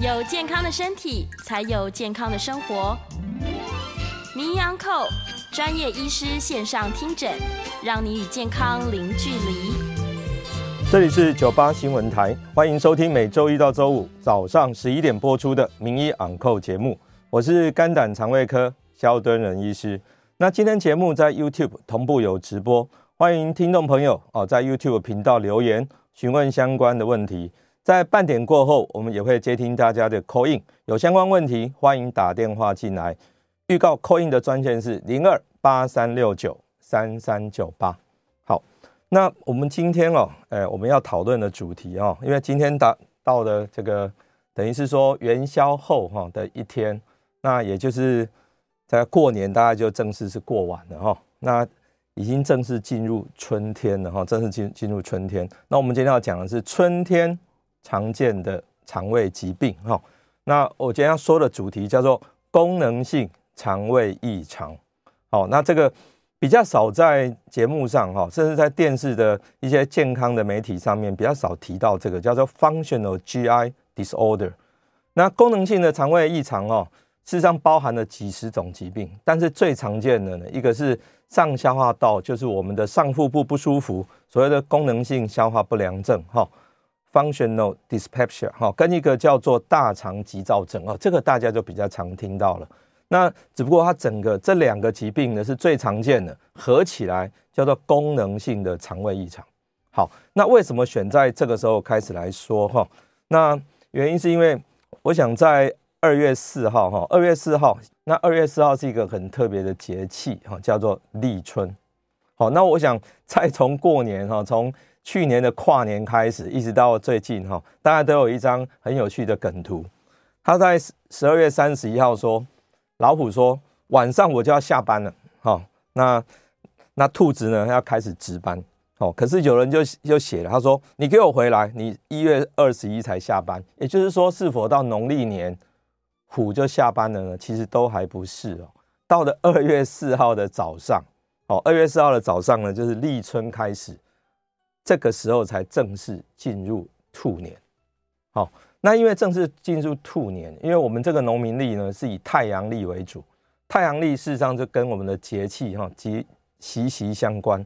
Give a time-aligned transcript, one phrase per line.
[0.00, 2.96] 有健康的身体，才有健康的生活。
[4.32, 5.08] 名医 On Call
[5.50, 7.32] 专业医师线上听诊，
[7.82, 9.72] 让你与健康零距离。
[10.88, 16.96] 这里是九八新闻台，欢迎收听每周一到周五早上十一点播出的名医 On Call 节目。
[17.28, 20.00] 我是肝胆肠胃科萧敦仁医师。
[20.36, 27.50] 那今天节目在 YouTube 同步有直播，欢迎听众朋友哦在 YouTube 频道留言询问相关的问题。
[27.88, 33.16] 在半点过后，我们也会接听大家的 call in，有相关问题欢迎打电话进来。
[33.68, 37.98] 预告 call in 的专线是零二八三六九三三九八。
[38.44, 38.62] 好，
[39.08, 44.12] 那我们今天哦，哎，我们要讨论的主题哦，因为今天达到的这个
[44.52, 47.00] 等于是说元宵后哈的一天，
[47.40, 48.28] 那也就是
[48.86, 51.18] 在过年，大概就正式是过完了哈。
[51.38, 51.66] 那
[52.16, 55.48] 已经正式进入春天了哈，正式进进入春天。
[55.68, 57.38] 那我们今天要讲的是春天。
[57.88, 59.98] 常见的肠胃疾病，哈，
[60.44, 64.76] 那我今天要说的主题叫做功能性肠胃异常，
[65.30, 65.90] 好，那这个
[66.38, 74.52] 比较少在节目上，哈，甚至在电视的一些健康的媒体上面比较少提到这个叫做 functional GI disorder。
[75.14, 76.86] 那功能性的肠胃异常，哦，
[77.24, 80.98] 事实上包含了几十种疾病，但是最常见的呢，一个是
[81.30, 86.46] 上消化道，就是我们的上腹部不舒服，所谓的功能性消化不良症，哈。
[87.12, 92.68] Functional dyspepsia 哈，跟一个叫做大肠急躁症哦，这个大家就比较常听到了。
[93.08, 99.42] 那只不过它整个这两个疾病呢是最常见的，合起来叫做功能性的肠胃异常。
[99.90, 102.86] 好，那为什么选在这个时候开始来说哈？
[103.28, 103.58] 那
[103.92, 104.62] 原因是因为
[105.00, 111.74] 我想在二月四号哈，二月四号，那二月四号是一个很特别的节气哈，叫做立春。
[112.34, 114.72] 好，那我想再从过年哈，从
[115.08, 119.82] 去年的跨年开始，一直到最近哈，大家都有一张很有趣的梗图。
[120.44, 122.46] 他在十二月三十一号说，
[122.98, 125.10] 老虎说晚上我就要下班了，
[125.40, 125.62] 哈，
[125.94, 126.22] 那
[126.92, 128.62] 那兔子呢要开始值班，
[128.98, 135.58] 哦，可是有人就就写了，他说你给我回来，你一月二十一才下班，也就是说是否到农历年
[136.26, 137.38] 虎就下班了呢？
[137.38, 138.68] 其实都还不是哦，
[139.06, 141.02] 到了二月四号的早上，
[141.46, 143.98] 哦，二月四号的早上呢，就是立春开始。
[144.88, 147.54] 这个时候才正式进入兔年，
[148.30, 148.50] 好，
[148.80, 153.22] 那因为正式进入兔年，因为我们这个农民历呢是以太阳历为主，
[153.68, 156.26] 太阳历事实上就跟我们的节气哈及
[156.58, 157.62] 息息相关。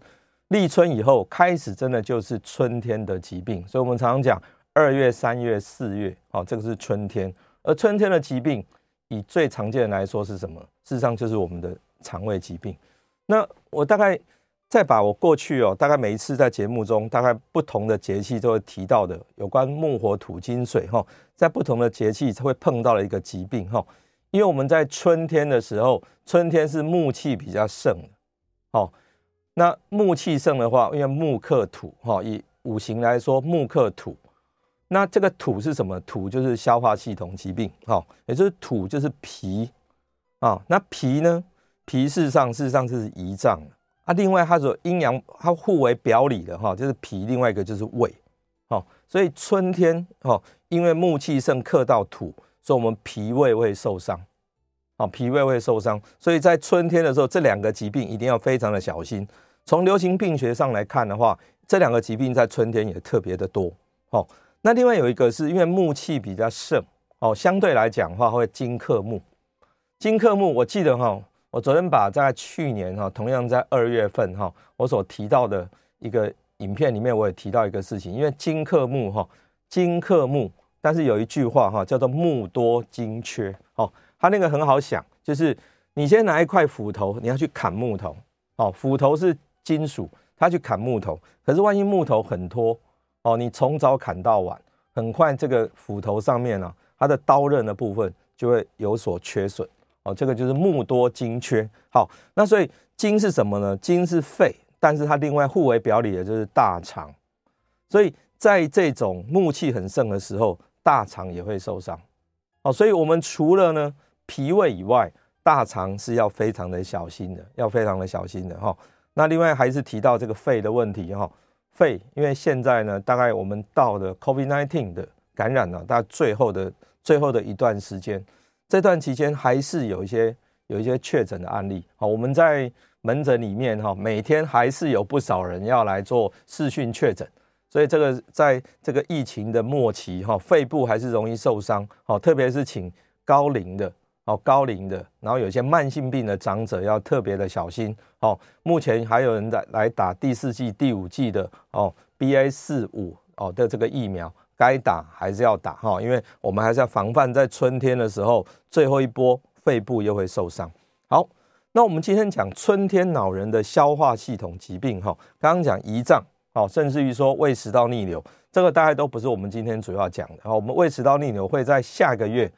[0.48, 7.32] 立春以后开始，真的就是春天的疾病，所以我们常常讲二月、三月、四月，好，这个是春天。
[7.62, 8.66] 而春天的疾病，
[9.06, 10.60] 以最常见的来说是什么？
[10.82, 12.76] 事实上就是我们的肠胃疾病。
[13.26, 14.18] 那我大概。
[14.72, 21.06] 再把我过去哦，大概每一次在节目中，大概不同的节气都会提到的有关木火土金水哈，
[21.36, 23.84] 在不同的节气会碰到了一个疾病哈，
[24.30, 27.94] 因为我们在春天的时候，春天是木气比较盛，
[28.72, 28.90] 好，
[29.52, 34.16] 那木气盛的话，因为木克土哈，以五行来说木克土，
[34.88, 36.00] 那这个土是什么？
[36.00, 39.70] 土就是消化系统疾病哈，也就是土就是脾
[40.38, 41.44] 啊，那脾呢？
[41.84, 43.60] 脾事实上事实上是胰脏。
[44.04, 48.12] 啊，另外它说阴阳它互为表里的哈，就是脾，另外一个就是胃，
[48.68, 54.20] 好，所以春天哈，因为木气盛克到土，所以我们脾胃会受伤，
[54.96, 59.26] 啊，脾胃会受伤，所以在春天的时候，这两个疾病一定要非常的小心。
[59.64, 63.72] 从流行病学上来看的话，这两个疾病在春天也特别的多，
[64.10, 64.26] 好，
[64.62, 66.82] 那另外有一个是因为木气比较盛，
[67.20, 69.22] 哦，相对来讲的话会金克木，
[70.00, 71.22] 金克木，我记得哈。
[71.52, 75.68] 我昨天把在去年哈，同样在二月份哈，我所提到的
[75.98, 79.28] 一个影片里面，我也提到一个事情，因为金克木哈，
[79.68, 85.54] 金克木，但是有一句话哈，叫做木多金缺，哦，它那个很好想，就是
[85.92, 88.16] 你先拿一块斧头，你要去砍木头，
[88.56, 92.74] 哦，斧头是金属，它去砍木头，可是万一木头很多，
[93.24, 94.58] 哦，你从早砍到晚，
[94.94, 99.68] 很快这个斧头上面呢，它的刀刃的部分就会有所缺损。
[100.04, 101.68] 哦，这个就是木多金缺。
[101.90, 103.76] 好，那所以金是什么呢？
[103.76, 107.12] 金是肺，但是它另外互为表里的就是大肠。
[107.88, 111.98] 所以在这种木气很盛的时候，大肠也会受伤。
[112.62, 113.94] 哦，所以我们除了呢
[114.26, 115.10] 脾胃以外，
[115.42, 118.76] 大肠是要非常的小心的，要非常的小心的哈。
[119.14, 121.30] 那另外还是提到这个肺的问题哈。
[121.72, 126.72] 肺，因为现在呢，大概我们到了 COVID-19 的感染了，大概最后的
[127.02, 128.24] 最后的一段时间。
[128.72, 130.34] 这段期间还是有一些
[130.68, 132.72] 有一些确诊的案例，好，我们在
[133.02, 137.28] 门诊里面哈，每天还是有不少人要来做视讯确诊，
[137.68, 142.90] 所以这个在这个疫情的末期哈，肺部还是容易受伤，好，特别是请
[143.26, 143.92] 高龄的，
[144.24, 160.70] 哦，高龄的，然后有些慢性病的长者要特别的小心，哦，目前还有人在来打第四季、第五季的哦，BA 四五哦的这个疫苗，该打还是要打哈，因为我们还是要防范在春天的时候最后一波肺部又会受伤。
[161.08, 161.28] 好，
[161.72, 166.22] 那我们今天讲春天恼人的消化系统疾病哈，刚刚讲胰脏。
[166.54, 168.22] 好，甚至于说胃食道逆流，
[168.52, 170.36] 这个大概都不是我们今天主要讲的。
[170.44, 172.48] 好，我们胃食道逆流会在下个月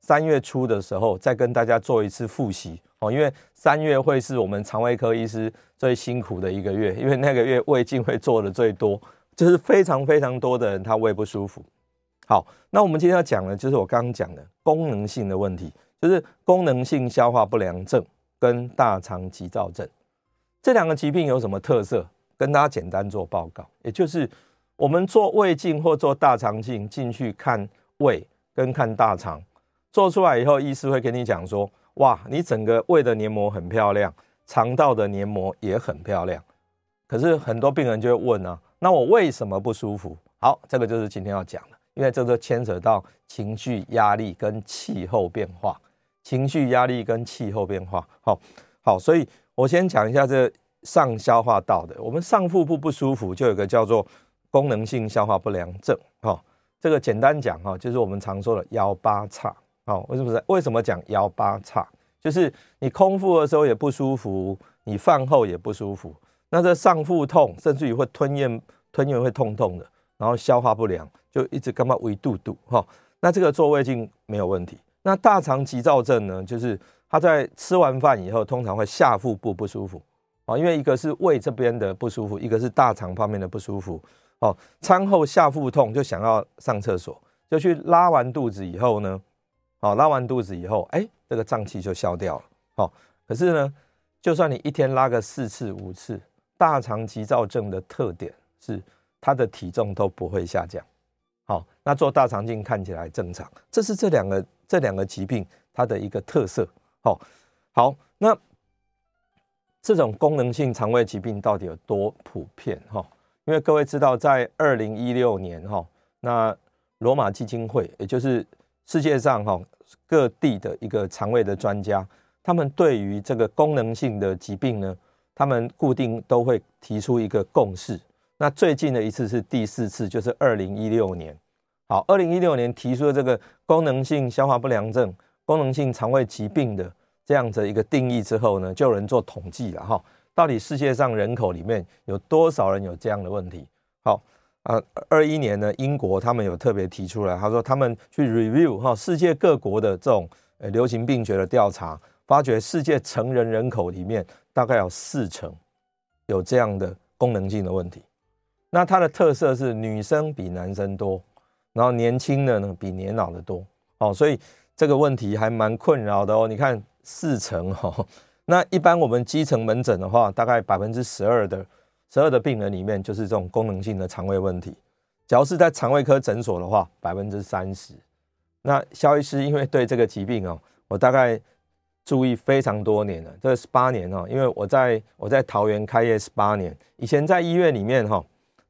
[0.00, 2.78] 三月初的时候再跟大家做一次复习。
[2.98, 9.00] 哦，因为三月会是我们肠胃科医师最辛苦的一个月，因为那个月胃镜会做的最多，
[9.36, 11.62] 就是非常非常多的人他胃不舒服。
[12.26, 18.04] 好，那我们今天要讲的，就是我刚刚讲的功能性的问题，就是功能性消化不良症
[18.38, 19.86] 跟大肠急躁症
[20.62, 22.06] 这两个疾病有什么特色？
[22.36, 24.28] 跟大家简单做报告，也就是
[24.74, 27.66] 我们做胃镜或做大肠镜进去看
[27.98, 29.40] 胃跟看大肠，
[29.92, 34.12] 做出来以后，医师会跟你讲说：哇，你整个胃的黏膜很漂亮，
[34.46, 36.42] 肠道的黏膜也很漂亮。
[37.06, 40.14] 可是很多病人就会问啊，那我为什么不舒服？
[40.40, 45.74] 好，这个就是今天要讲的，因为这个牵扯到情绪压力跟气候变化，
[46.22, 48.06] 情绪压力跟气候变化。
[48.20, 48.38] 好，
[48.82, 50.52] 好，所以我先讲一下这。
[50.82, 54.06] 上消化道的，我们上腹部不舒服，就有个叫做
[54.50, 56.38] 功能性消化不良症，哈，
[56.78, 60.42] 这个简单讲哈，就是我们常说的腰八岔，哦，为什么？
[60.48, 61.88] 为什么讲腰八叉？
[62.20, 66.14] 就是你空腹的时候也不舒服，你饭后也不舒服，
[66.54, 68.62] 那这上腹痛，甚至于会吞咽，
[68.92, 69.84] 吞咽会痛痛的，
[70.16, 72.86] 然后消化不良，就一直干嘛胃肚肚，哈，
[73.18, 74.78] 那这个做胃镜没有问题。
[75.02, 76.78] 那大肠急躁症呢，就是
[77.10, 80.00] 他在吃完饭以后，通常会下腹部不舒服。
[80.44, 84.00] 啊，因为一个是胃这边的不舒服，一个是大肠方面的不舒服。
[84.38, 87.20] 哦，餐后下腹痛就想要上厕所，
[87.50, 89.20] 就去拉完肚子以后呢，
[89.80, 92.44] 哦，拉完肚子以后，哎，这个胀气就消掉了。
[92.76, 92.92] 哦，
[93.26, 93.74] 可是呢，
[94.22, 96.20] 就算你一天拉个四次五次，
[96.56, 98.82] 大肠急躁症的特点是
[99.20, 100.84] 他的体重都不会下降。
[101.44, 106.66] 好，那做大肠镜看起来正常，这是这两个这两个疾病它的一个特色。
[107.02, 107.20] 好，
[107.72, 108.36] 好，那。
[109.86, 112.80] 这种功能性肠胃疾病到底有多普遍？
[112.88, 113.06] 哈，
[113.44, 115.86] 因为各位知道，在二零一六年哈，
[116.20, 116.56] 那
[117.00, 118.42] 罗马基金会，也就是
[118.86, 119.60] 世界上哈
[120.06, 122.02] 各地的一个肠胃的专家，
[122.42, 124.96] 他们对于这个功能性的疾病呢，
[125.34, 127.98] 他们固定都会提出一个共识。
[128.36, 131.36] 那最近的一次是第四次，就是二零一六年。
[131.88, 135.14] 好，二零一六年提出的这个功能性消化不良症、
[135.44, 136.90] 功能性肠胃疾病的。
[137.26, 140.02] 这样子一个定义之后呢，就有人做统计了哈，
[140.34, 143.66] 到底世界上人口里面有多少人有这样的问题？
[144.04, 144.22] 好
[144.64, 150.28] 啊，二一年呢，英国他们有特别提出来，他说他们去 review 哈世界各国的这种
[150.58, 155.54] 呃流行病学的调查，发觉世界成人人口里面大概有四成
[156.26, 158.02] 有这样的功能性的问题。
[158.70, 161.22] 那它的特色是女生比男生多，
[161.72, 163.64] 然后年轻的呢比年老的多。
[163.98, 164.38] 哦，所以
[164.76, 166.48] 这个问题还蛮困扰的哦。
[166.48, 166.82] 你看。
[167.06, 168.06] 四成哦，
[168.46, 171.62] 那一般我们基层门诊的话，大概百分之十二的
[172.10, 174.74] 十二的病人里面就是这种功能性的肠胃问题。
[175.28, 177.92] 只要是在肠胃科诊所的话，百分之三十。
[178.62, 180.58] 那肖医师因为对这个疾病哦，
[180.88, 181.38] 我大概
[182.04, 188.24] 注意非常多年了，这十八年哦，因为我在我在桃园开业十八年，以前在医院里面哈，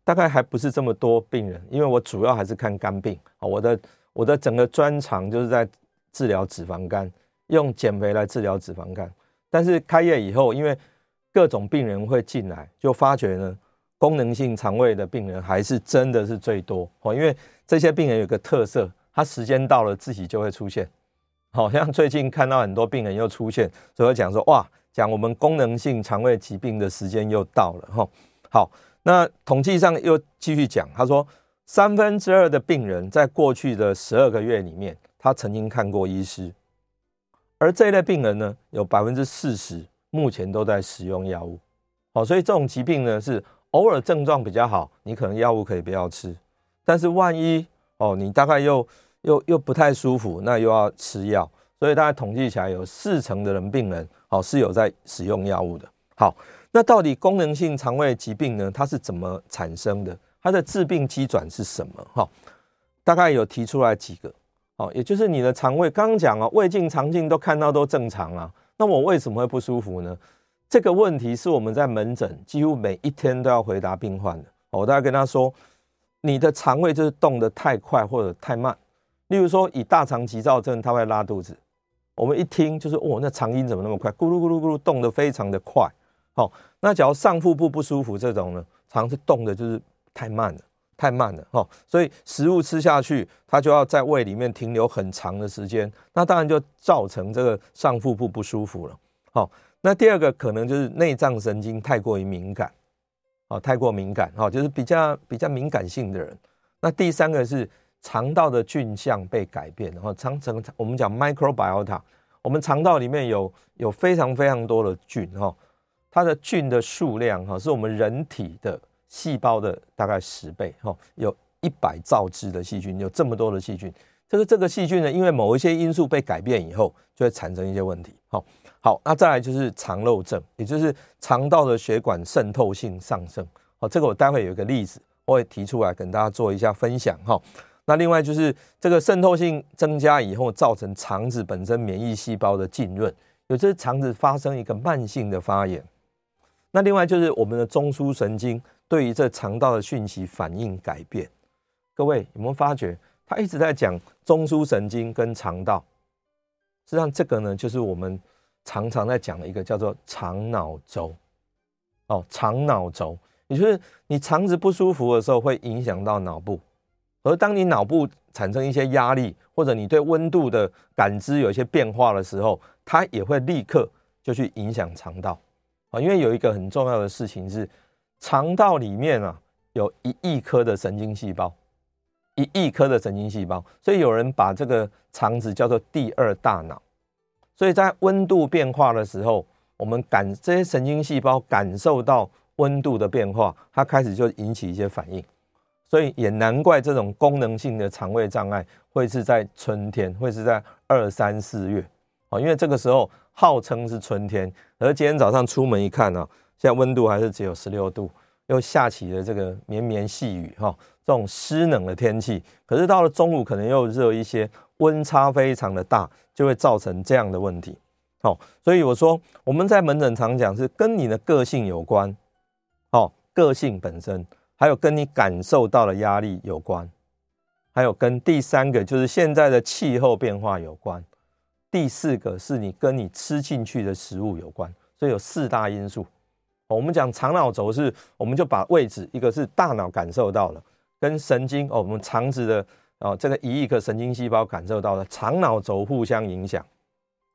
[0.05, 3.79] 大概还不是这么多病人，因为我主要还是看肝病啊，我的
[4.13, 5.69] 我的整个专长就是在
[6.13, 7.11] 治疗脂肪肝。
[7.49, 9.09] 用减肥来治疗脂肪肝，
[9.51, 10.75] 但是开业以后，因为
[11.31, 13.59] 各种病人会进来，就发觉呢，
[13.99, 17.15] 功能性肠胃的病人还是真的是最多哦。
[17.15, 17.37] 因为
[17.67, 20.89] 这些病人有个特色，他时间到了自己就会出现。
[21.55, 28.09] 好像最近看到很多病人又出现，所以讲说哇，讲我们功能性肠胃疾病的时间又到了哈。
[28.51, 28.71] 好，
[29.05, 31.25] 那统计上又继续讲，他说
[31.65, 36.53] 三分之二的病人在过去的十二个月里面，他曾经看过医师。
[37.59, 39.81] 而这一类病人呢，有百分之四十
[40.11, 41.61] 目前都在使用药物，
[42.13, 46.35] 好，所以这种疾病呢是偶尔症状比较好，你可能药物可以不要吃，
[46.85, 47.65] 但是万一
[47.99, 48.85] 哦你大概又
[49.25, 55.87] 又又不太舒服，那又要吃药，所以大家统计起来有四成的人病人哦是有在使用药物的。
[56.17, 56.35] 好，
[56.71, 60.17] 那到底功能性肠胃疾病呢，它是怎么产生的？
[60.41, 62.07] 它的致病机转是什么？
[62.13, 62.29] 哈，
[63.03, 64.33] 大概有提出来几个。
[64.77, 70.17] 哦，也就是你的肠胃，刚讲啊，胃镜、肠镜都看到都正常啊，那我为什么会不舒服呢？
[70.69, 74.49] 这个问题是我们在门诊几乎每一天都要回答病患的。
[74.71, 75.53] 我大概跟他说，
[76.23, 78.77] 你的肠胃就是动得太快或者太慢。
[79.35, 81.57] 例如说，以大肠急躁症，它会拉肚子。
[82.15, 84.09] 我们一听就是，哦，那肠音怎么那么快？
[84.13, 85.85] 咕噜咕噜咕噜，动得非常的快。
[86.35, 89.83] 好，那假如上腹部不舒服这种呢，肠是动的就是
[90.15, 90.61] 太慢了，
[90.97, 91.45] 太慢了。
[91.51, 98.97] 哈，所以食物吃下去，它就要在胃里面停留很长的时间，那当然就造成这个上腹部不舒服了。
[99.33, 99.51] 好，
[99.81, 102.73] 那第二个可能就是内脏神经太过于敏感，
[103.49, 106.39] 哦，太过敏感，哈，就是比较比较敏感性的人。
[106.81, 107.69] 那第三个是。
[108.05, 111.99] 肠道的菌相被改变，然后肠整我们讲 microbiota，
[112.43, 115.53] 我们肠道里面有有非常非常多的菌哈，
[116.11, 123.91] 它的菌的数量哈是我们人体的细胞的大概十倍哈，有一百兆只的细菌，有这么多的细菌。
[124.29, 128.15] 这个这个细菌呢，因为某一些因素被改变以后，就会产生一些问题。
[128.29, 128.45] 好，
[128.81, 133.47] 好，那再来就是肠漏症，也就是肠道的血管渗透性上升。
[133.79, 137.41] 好，这个我待会有一个例子，我会提出来跟大家做一下分享哈。
[137.87, 143.13] 那另外就是这个渗透性增加以后，造成肠子本身免疫细胞的浸润，
[143.49, 145.85] 有这肠子发生一个慢性的发炎。
[146.71, 151.29] 那另外就是我们的中枢神经对于这肠道的讯息反应改变。
[151.95, 155.85] 各位有没有发觉，他一直在讲中枢神经跟肠道？
[156.87, 158.19] 实际上这个呢，就是我们
[158.65, 161.15] 常常在讲的一个叫做肠脑轴。
[162.09, 166.59] 哦，肠脑轴，也就是你肠子不舒服的时候，会影响到脑部。
[167.25, 173.89] 而当你脑部产生一些压力，或者你对温度的感知有一些变化的时候，它也会立刻
[174.23, 175.39] 就去影响肠道
[175.91, 176.01] 啊。
[176.01, 177.69] 因为有一个很重要的事情是，
[178.21, 179.37] 肠道里面啊
[179.73, 181.53] 有一亿颗的神经细胞，
[182.35, 186.81] 一亿颗的神经细胞，所以有人把这个肠子叫做第二大脑。
[187.57, 195.25] 所以在温度变化的时候，我们感这些神经细胞感受到温度的变化，它开始就引起一些反应。
[195.95, 201.89] 所以也难怪这种功能性的肠胃障碍会是在春天，会是在二三四月，
[202.31, 208.11] 哦，因为这个时候号称是春天，而今天早上出门一看呢，现在温度还是只有十六度，
[208.49, 217.79] 又下起了这个绵绵细雨，哈，这种湿冷的天气，可是到了中午可能又热一些，温差非常的大，就会造成这样的问题，
[218.21, 222.17] 好，所以我说我们在门诊常讲是跟你的个性有关，
[222.91, 224.27] 好，个性本身。
[224.57, 226.89] 还有跟你感受到的压力有关，
[227.73, 231.05] 还有跟第三个就是现在的气候变化有关，
[231.71, 236.07] 第四个是你跟你吃进去的食物有关，所以有四大因素。
[236.67, 240.63] 我们讲肠脑轴是，我们就把位置，一个是大脑感受到了，
[240.99, 242.67] 跟神经哦，我们肠子的
[243.01, 246.65] 哦这个一亿个神经细胞感受到了肠脑轴互相影响。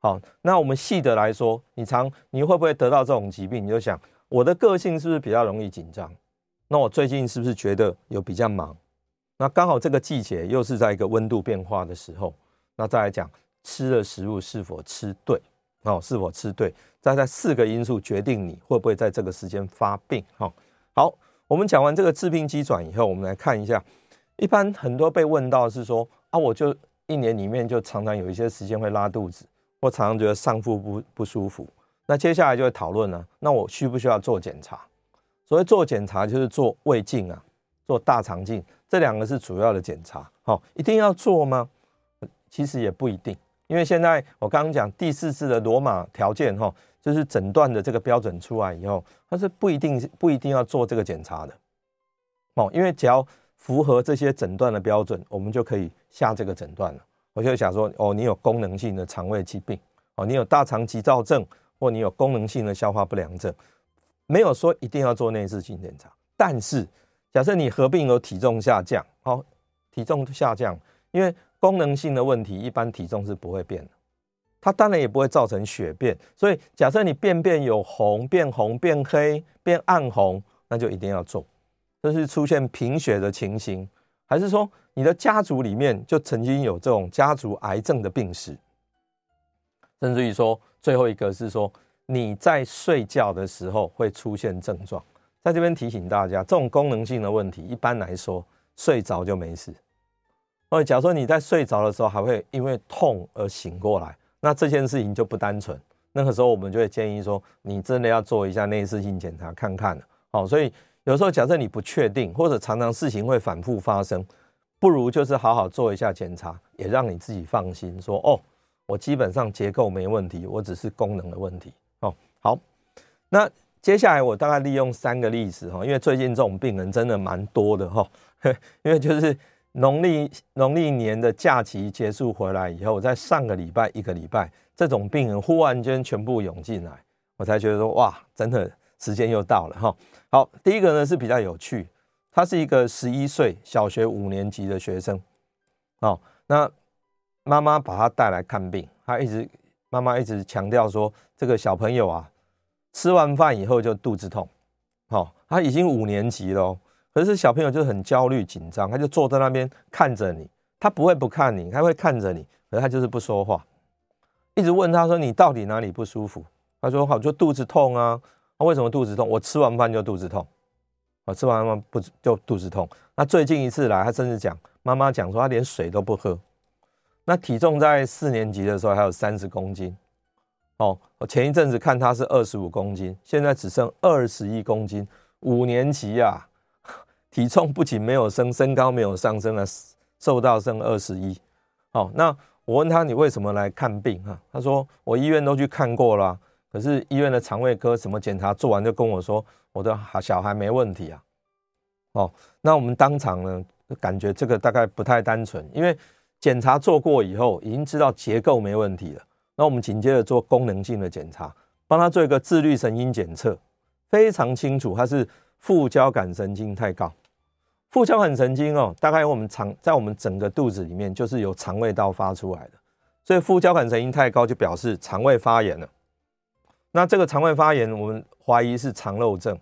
[0.00, 3.64] 好，那我们细的来说，你常你会不会得到这种疾病？
[3.64, 3.98] 你就想
[4.28, 6.10] 我的个性是不是比较容易紧张？
[6.72, 8.76] 那我最近是不是觉得有比较忙？
[9.36, 12.32] 那刚好这个季节又是在一个温度变化的时候。
[12.76, 13.28] 那再来讲
[13.64, 15.36] 吃的食物是否吃对
[15.82, 16.72] 哦，是否吃对？
[17.00, 20.24] 再在四个因素决定你会不会在这个时间发病。
[20.36, 20.54] 好，
[20.94, 21.12] 好，
[21.48, 23.82] 我们讲完这个致病机转以后，我们来看一下，
[24.36, 26.72] 一般很多被问到是说啊，我就
[27.08, 29.44] 一年里面就常常有一些时间会拉肚子，
[29.80, 31.66] 或常常觉得上腹不不舒服。
[32.06, 34.80] 那接下来就会讨论了，那我需不需要做检查？
[35.50, 37.42] 所以做检查就是做胃镜啊，
[37.84, 40.30] 做大肠镜，这两个是主要的检查。
[40.42, 41.68] 好，一定要做吗？
[42.48, 51.52] 其实也不一定，因为现在我刚刚讲第四次的罗马条件哈，就是诊断的这个标准出来以后，它是不一定不一定要做这个检查的。
[52.54, 53.26] 哦，因为只要
[53.56, 57.04] 符合这些诊断的标准，我们就可以下这个诊断了。
[57.32, 59.76] 我就想说，哦，你有功能性的肠胃疾病，
[60.14, 61.44] 哦，你有大肠急躁症，
[61.80, 63.52] 或你有功能性的消化不良症。
[64.30, 66.86] 没有说一定要做内视镜检查，但是
[67.32, 69.44] 假设你合并有体重下降，好，
[69.90, 70.78] 体重下降，
[71.10, 73.90] 因为功能性的问题，一般体重是不会变的，
[74.60, 81.44] 它当然也不会造成血便，所以假设你便便有红、变红、变黑、变暗红，那就一定要做，
[82.00, 83.88] 这是出现贫血的情形，
[84.26, 88.56] 还是说你的家族里面就曾经有这种家族癌症的病史，
[90.00, 91.72] 甚至于说最后一个是说。
[92.12, 95.00] 你在睡觉的时候会出现症状，
[95.44, 98.44] 在这边提醒大家，这种功能性的问题，一般来说
[98.76, 99.72] 睡着就没事。
[100.68, 105.80] 或者假如说你在睡着的时候还会因为痛而醒过来，那这件事情就不单纯。
[106.10, 110.02] 那个时候我们就会建议说，你真的要做一下内视镜检查看看了。
[110.32, 110.72] 好，所以
[111.04, 114.26] 有时候假设你不确定，或者常常事情会反复发生，
[114.80, 118.40] 不如就是好好做一下检查，也让你自己放心说，哦，
[118.86, 121.72] 我基本上结构没问题，我只是功能的问题。
[122.42, 122.58] 好，
[123.28, 123.48] 那
[123.82, 128.06] 接下来我大概利用三个例子哈，因为最近这种病人真的蛮多的哈，
[128.82, 129.36] 因为就是
[129.72, 136.92] 农历农历年的假期结束回来以后，在上个礼拜一个礼拜，这种病人忽然间全部涌进来，
[137.36, 139.94] 我才觉得说哇，真的时间又到了哈。
[140.30, 141.86] 好，第一个呢是比较有趣，
[142.32, 145.20] 他是一个十一岁小学五年级的学生，
[146.00, 146.70] 哦，那
[147.44, 149.46] 妈妈把他带来看病，他一直。
[149.90, 152.30] 妈妈一直强调说，这个小朋友啊，
[152.92, 154.48] 吃完饭以后就肚子痛，
[155.08, 156.78] 好，他已经五年级了，
[157.12, 163.66] 可是小朋友就很焦虑紧张，他就坐在那边看着你，他不会不看你，他会看着你，可是他就是不说话，
[164.54, 166.44] 一直问他说，你到底哪里不舒服？
[166.80, 168.20] 他说好，就肚子痛啊，
[168.58, 169.28] 那为什么肚子痛？
[169.28, 170.46] 我吃完饭就肚子痛，
[171.24, 172.88] 我吃完饭不就肚子痛？
[173.16, 176.38] 那最近一次来，他甚至讲，妈妈讲说他连水都不喝。
[177.30, 179.96] 那体重在四年级的时候还有三十公斤，
[180.78, 185.06] 哦，我前一阵子看他是二十五公斤，现在只剩二十一公斤。
[185.42, 186.44] 五年级啊，
[187.30, 189.64] 体重不仅没有升，身高没有上升了，
[190.18, 191.40] 瘦到剩二十一。
[191.92, 194.36] 哦，那我问他，你为什么来看病啊？
[194.52, 196.36] 他说我医院都去看过了，
[196.72, 201.22] 可是医院的肠胃科什么检查做完就跟我说我的小孩没问题啊。
[202.14, 203.64] 哦，那我们当场呢
[204.00, 205.96] 感觉这个大概不太单纯，因为。
[206.40, 209.22] 检查做过以后，已经知道结构没问题了。
[209.56, 211.54] 那我们紧接着做功能性的检查，
[211.86, 213.58] 帮他做一个自律神经检测，
[214.08, 215.28] 非常清楚，他是
[215.58, 217.12] 副交感神经太高。
[217.90, 222.70] 副交感神经哦，大概我们肠在我们整个肚子里面，就是由肠胃道发出来的。
[223.24, 225.86] 所以副交感神经太高，就表示肠胃发炎了。
[226.92, 229.58] 那这个肠胃发炎，我们怀疑是肠漏症。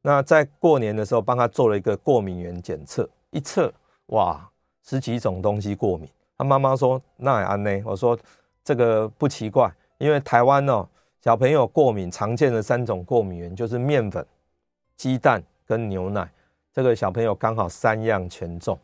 [0.00, 3.72] 那在过年的时候，帮他做了一个过敏原检测，一测，
[4.06, 4.48] 哇，
[4.82, 6.08] 十几种东西过敏。
[6.42, 8.18] 他妈妈说：“那也安呢？”我说
[8.64, 10.84] ：“这个不奇怪，因为台湾哦，
[11.20, 14.26] 小朋友过敏常见的三种过敏原就是面粉、
[14.96, 16.28] 鸡蛋跟牛奶。
[16.72, 18.78] 这个小朋友刚好三样全中，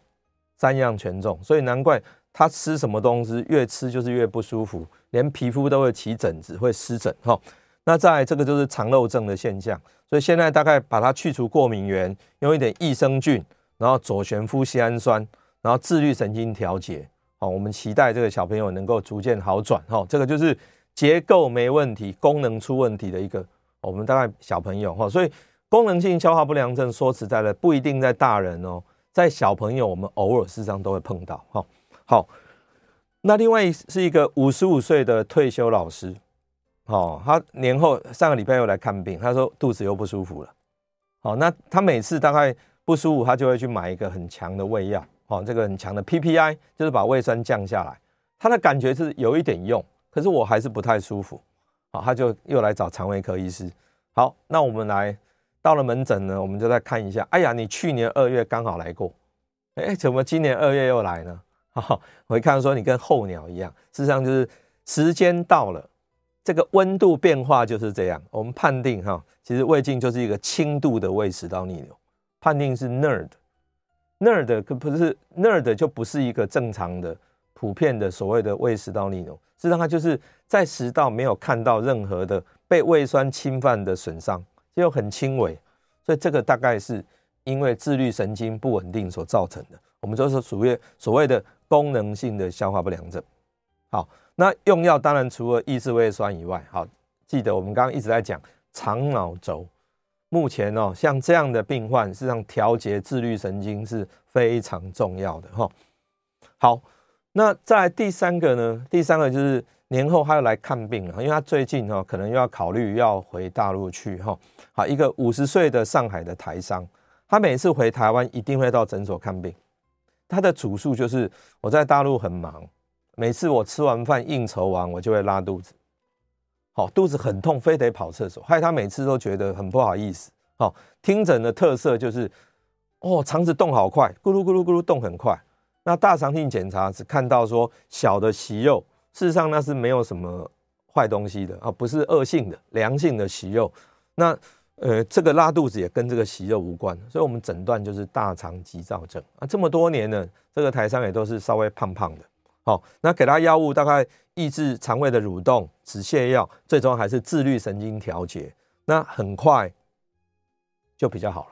[0.56, 2.00] 三样全中，所以难怪
[2.32, 7.36] 他吃什么东西越吃就是越不舒服，连皮肤都会起疹子，会湿疹哈。
[7.84, 13.42] 那再来这个就是肠漏症的现象，所以现在大概把它去除过敏原，用一点益生菌，
[13.78, 15.26] 然后左旋麸酰氨酸，
[15.62, 17.08] 然后自律神经调节。”
[17.40, 19.80] 好，我们期待这个小朋友能够逐渐好转。
[19.88, 20.56] 哈，这个就是
[20.94, 23.44] 结构没问题、功能出问题的一个
[23.80, 24.92] 我们大概小朋友。
[24.94, 25.30] 哈，所以
[25.68, 31.44] 功能性消化不良症说实在的不一定在大人哦，在小朋友我们偶尔事实上都会碰到。
[31.50, 31.64] 哈，
[32.04, 32.28] 好，
[33.20, 36.14] 那另外是一个五十五岁的退休老师。
[36.86, 40.50] 好，他年后上个礼拜又来看病，他说肚子又不舒服了。
[41.20, 42.52] 好，那他每次大概
[42.84, 45.04] 不舒服，他就会去买一个很强的胃药。
[45.28, 47.98] 哦，这个很强的 PPI 就是把胃酸降下来，
[48.38, 51.40] 他的感觉是有一点用，可是我还是不太舒服。
[51.92, 53.70] 好，他就又来找肠胃科医师。
[54.14, 55.16] 好，那我们来
[55.62, 57.26] 到了门诊呢，我们就再看一下。
[57.30, 59.12] 哎呀，你去年二月刚好来过，
[59.74, 61.40] 哎，怎么今年二月又来呢？
[61.72, 64.48] 哈，我一看说你跟候鸟一样，事实上就是
[64.86, 65.88] 时间到了，
[66.42, 68.22] 这个温度变化就是这样。
[68.30, 71.94] 我们判定哈，其实胃镜就是一个轻度的胃食道逆流，
[72.40, 73.28] 判定是 NERD。
[74.20, 77.16] NERD 可不是 NERD 就不是一个正常的、
[77.54, 85.56] 普遍的所谓的胃食道逆流，事实上它就是在食道没有看到任何的被胃酸侵犯的损伤，就很轻微，
[86.04, 87.04] 所以这个大概是
[87.44, 89.78] 因为自律神经不稳定所造成的。
[90.00, 93.22] 我们就是属于所谓的功能性的消化不良症。
[93.90, 96.86] 好，那用药当然除了抑制胃酸以外，好，
[97.26, 98.40] 记得我们刚刚一直在讲
[98.72, 99.66] 肠脑轴。
[100.30, 105.68] 目前哦，像这样的病患，实际上调节自律神经是非常重要的哈。
[106.58, 106.80] 好，
[107.32, 108.86] 那再来第三个呢？
[108.90, 114.38] 第三个就是年后他要来看病了，因为他最近哈可能又要考虑要回大陆去哈。
[114.72, 116.86] 好，一个五十岁的上海的台商，
[117.26, 119.54] 他每次回台湾一定会到诊所看病。
[120.28, 121.30] 他的主诉就是
[121.62, 122.62] 我在大陆很忙，
[123.16, 125.72] 每次我吃完饭应酬完，我就会拉肚子。
[126.78, 130.30] 好，肚子很痛，非得跑厕所，害他每次都觉得很不好意思。
[130.56, 132.30] 好，听诊的特色就是，
[133.00, 135.36] 哦，肠子动好快，咕噜咕噜咕噜动很快。
[135.82, 138.80] 那大肠镜检查只看到说小的息肉，
[139.12, 140.48] 事实上那是没有什么
[140.94, 143.72] 坏东西的啊，不是恶性的，良性的息肉。
[144.14, 144.38] 那
[144.76, 149.46] 呃，这个拉肚子也跟这个息肉无关，所以我们诊断就是大肠急躁症啊。
[149.48, 152.20] 这么多年呢，这个台商也都是稍微胖胖的。
[152.68, 158.54] 好，那给他药物，大概抑制肠胃的蠕动，止泻药，最终还是自律神经调节。
[158.84, 159.72] 那很快
[160.94, 161.48] 就比较好了。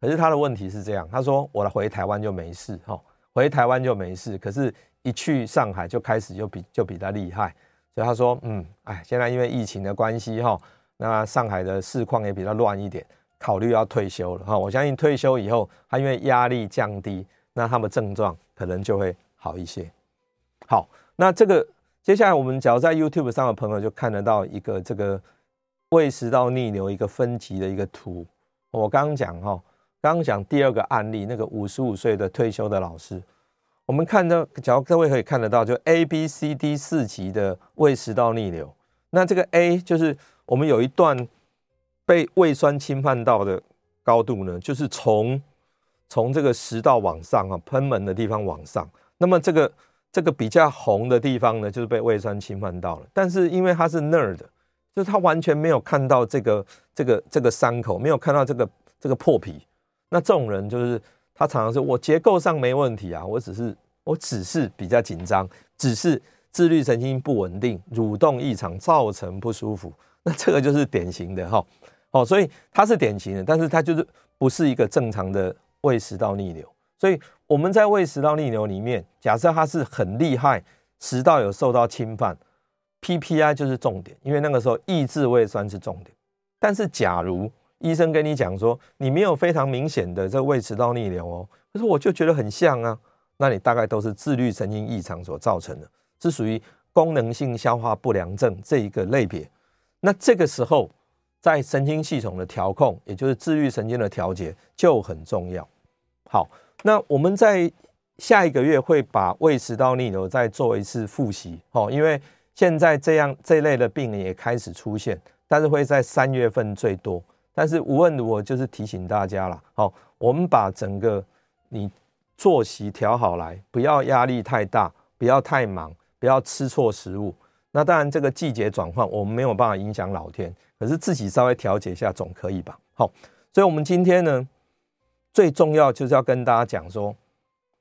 [0.00, 2.96] 可是他的问题是这样，他说我来回台湾就没事，哈，
[3.32, 4.38] 回台湾就没事。
[4.38, 7.52] 可是，一去上海就开始就比就比他厉害。
[7.96, 10.56] 所以他说，嗯，哎，现在因为疫情的关系，哈，
[10.96, 13.04] 那上海的市况也比较乱一点，
[13.36, 14.56] 考虑要退休了哈。
[14.56, 19.90] 我相信退休以后，他因为压力降低，那他们症状可能就会好一些。
[20.70, 21.66] 好，那这个
[22.00, 25.20] 接下来我们只要在 YouTube 上的朋友就看得到一个这个
[25.88, 28.24] 胃食道逆流一个分级的一个图。
[28.70, 29.60] 我刚刚讲哈，
[30.00, 33.20] 刚刚讲第二个案例，那个五十五岁的退休的老师，
[33.84, 38.72] 我们看到，只要各位可以看得到，就 A、B、C、D 四级的胃食道逆流。
[39.10, 41.26] 那这个 A 就是我们有一段
[42.06, 43.60] 被胃酸侵犯到的
[44.04, 45.42] 高度呢，就是从
[46.08, 48.88] 从这个食道往上啊，喷门的地方往上。
[49.18, 49.70] 那么这个
[50.12, 53.06] 这个比较红的地方呢，就是被胃酸侵犯到了。
[53.12, 54.44] 但是因为它是那儿的，
[54.94, 58.68] 就是他完全没有看到这个这个这个伤口，没有看到这个
[58.98, 59.66] 这个破皮。
[60.08, 61.00] 那这种人就是
[61.34, 66.20] 他常常说，我结构上没问题啊，我只是我只是比较紧张，只是。
[66.52, 69.92] 自律神经不稳定，蠕动异常造成不舒服，
[70.24, 71.64] 那这个就是典型的哈，
[72.10, 74.04] 哦，所以它是典型的，但是它就是
[74.36, 76.68] 不是一个正常的胃食道逆流。
[76.98, 77.16] 所以
[77.50, 80.62] 我们在胃食道逆流里面，假设它是很厉害，
[81.00, 82.36] 食道有受到侵犯
[83.02, 86.14] ，PPI 就是重点，因为那个时候抑制胃酸是重点。
[86.60, 92.96] 但是假如医生跟你讲说你没有非常明显的这胃食道逆流哦，可是我就觉得很像啊，
[93.38, 95.90] 那你大概都是自律神经异常所造成的。
[96.22, 99.50] 是属于功能性消化不良症这一个类别，
[99.98, 100.88] 那这个时候
[101.40, 105.66] 在神经系统的调控，也就是自律神经的调节就很重要。
[106.30, 106.48] 好，
[106.82, 107.70] 那我们在
[108.18, 112.20] 下一个月会把胃食道逆流再做一次复习，哦，因为
[112.54, 117.22] 现在这样这类的病人也开始出现，但是会在三月份最多。
[117.54, 121.24] 但是无论如何，就是提醒大家了，好，我们把整个
[121.68, 121.90] 你
[122.36, 125.92] 作息调好来，不要压力太大，不要太忙。
[126.20, 127.34] 不要吃错食物。
[127.70, 132.78] 那当然，这个季节转换我们没有办法影响老天，可是自己稍微调节一下总可以吧？
[132.92, 133.10] 好，
[133.54, 134.46] 所以我们今天呢，
[135.32, 137.14] 最重要就是要跟大家讲说，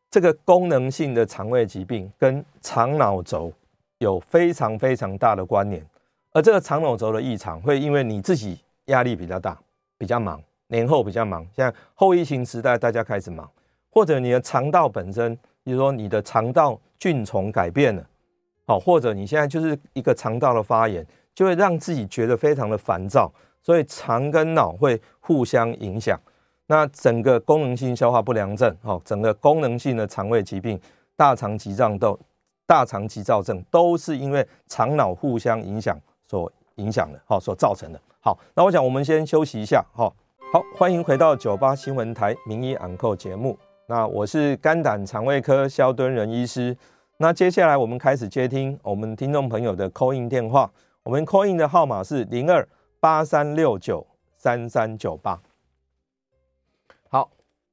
[0.09, 3.51] 这个功能性的肠胃疾病跟肠脑轴
[3.97, 5.85] 有非常非常大的关联，
[6.31, 9.57] 而这个肠脑轴的异常会因为你自己压力比较大，
[9.97, 13.49] 比较忙，年后比较忙，像后疫情时代大家开始忙，
[13.89, 18.05] 或者你的肠道本身，比如说你的肠道菌丛改变了。
[18.67, 23.31] 好，或者你现在就是一个肠道的发炎，就会让自己觉得非常的烦躁，
[23.63, 26.19] 所以肠跟脑会互相影响。
[26.71, 30.79] 那整个功能性消化不良症，哦，整个功能性的肠胃疾病，
[31.15, 32.15] 大肠急躁症、
[32.67, 37.99] 大肠急躁症，都是因为肠脑互相影响所影响的，好，所造成的。
[38.19, 40.13] 好，那我想我们先休息一下，好，
[40.53, 43.57] 好，欢迎回到九八新闻台名医昂扣节目。
[43.87, 46.77] 那我是肝胆肠胃科萧敦仁医师。
[47.17, 50.69] 那接下来我们开始接听我们听众朋友的 call in 电话，
[51.01, 52.65] 我们 call in 的号码是零二
[52.99, 54.05] 八三六九
[54.37, 55.41] 三三九八。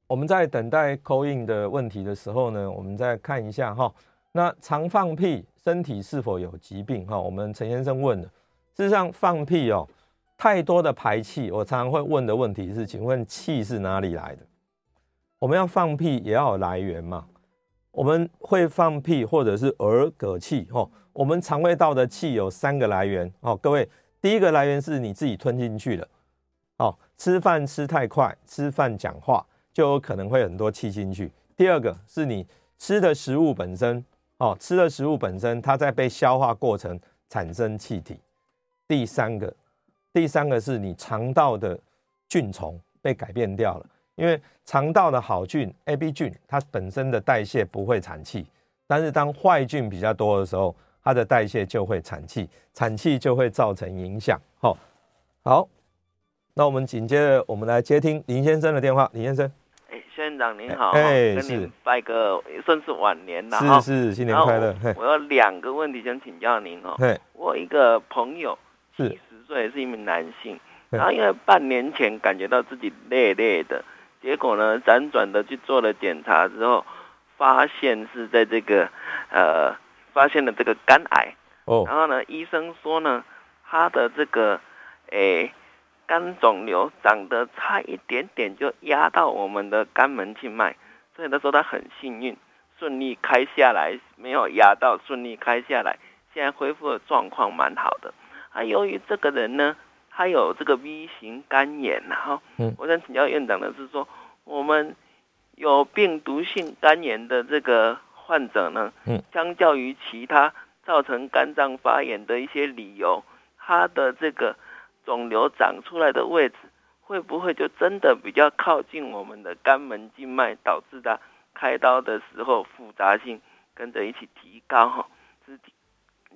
[0.07, 3.93] 我们在等待 call in 的问题的时候呢，我们再看一下哈。
[4.31, 7.05] 那常放屁，身体是否有疾病？
[7.05, 8.27] 哈，我们陈先生问的。
[8.75, 9.87] 事实上，放屁哦，
[10.37, 14.45] 太多的排气，我常常会问的问题是，请问气是哪里来的？
[15.39, 17.25] 我们要放屁也要有来源嘛。
[17.91, 23.89] 我们会放屁或者是儿嗝气，吼，我们肠胃道的气有三个来源，哦，各位，
[24.21, 26.07] 第一个来源是你自己吞进去的，
[26.77, 29.43] 哦，吃饭吃太快，吃饭讲话
[29.77, 31.31] 就有可能会很多气进去。
[31.55, 32.43] 第二个是你
[32.79, 34.03] 吃的食物本身，
[34.39, 38.19] 哦，吃的食物本身它在被消化过程产生气体。
[38.87, 39.53] 第三个，
[40.11, 41.79] 第三个是你肠道的
[42.27, 43.85] 菌虫被改变掉了。
[44.15, 48.47] 因为肠道的好菌 A、B 菌，它本身的代谢不会产气，
[48.87, 54.41] 但是当坏菌比较多的时候，它的代谢就会产气，产气就会造成影响。
[54.59, 54.75] 好，
[55.43, 55.69] 好，
[56.55, 59.07] 那我们紧接着我们来接听林先生的电话。
[59.13, 59.51] 林先生，
[59.89, 64.75] 哎，薛院长您好，哎，跟您拜个算是晚年了，是是，新年快乐。
[64.97, 66.95] 我有两个问题想请教您哦。
[67.33, 68.57] 我一个朋友
[68.95, 73.83] 七十岁，是一名男性，然后因为半年前感觉到自己累累的。
[74.21, 76.85] 结果呢，辗转的去做了检查之后，
[77.37, 78.89] 发现是在这个
[79.29, 79.73] 呃，
[80.11, 81.33] 发现了这个肝癌。
[81.63, 81.85] 哦。
[81.87, 83.23] 然后呢，医生说呢，
[83.63, 84.59] 他的这个
[85.11, 85.53] 诶
[86.07, 90.75] 肝肿瘤长得差一点点就压到我们的肝门静脉，
[91.15, 92.35] 所以他说他很幸运，
[92.79, 95.97] 顺利开下来，没有压到，顺利开下来，
[96.33, 98.13] 现在恢复的状况蛮好的。
[98.51, 99.75] 啊，由于这个人呢。
[100.09, 102.41] 他有这个 V 型肝炎，然后，
[102.79, 104.07] 我想请教院长的是说，
[104.45, 104.95] 我们
[105.53, 108.91] 有病毒性肝炎的这个患者呢，
[109.31, 110.51] 相较于其他
[110.83, 113.23] 造成肝脏发炎的一些理由，
[113.59, 114.55] 他的这个
[115.07, 116.55] 肿瘤长出来的位置，
[116.99, 121.17] 会不会就真的比较靠近我们的肝门静脉，导致它
[121.53, 123.39] 开刀的时候复杂性
[123.73, 124.89] 跟着一起提高？
[124.89, 125.07] 哈，
[125.45, 125.71] 这是第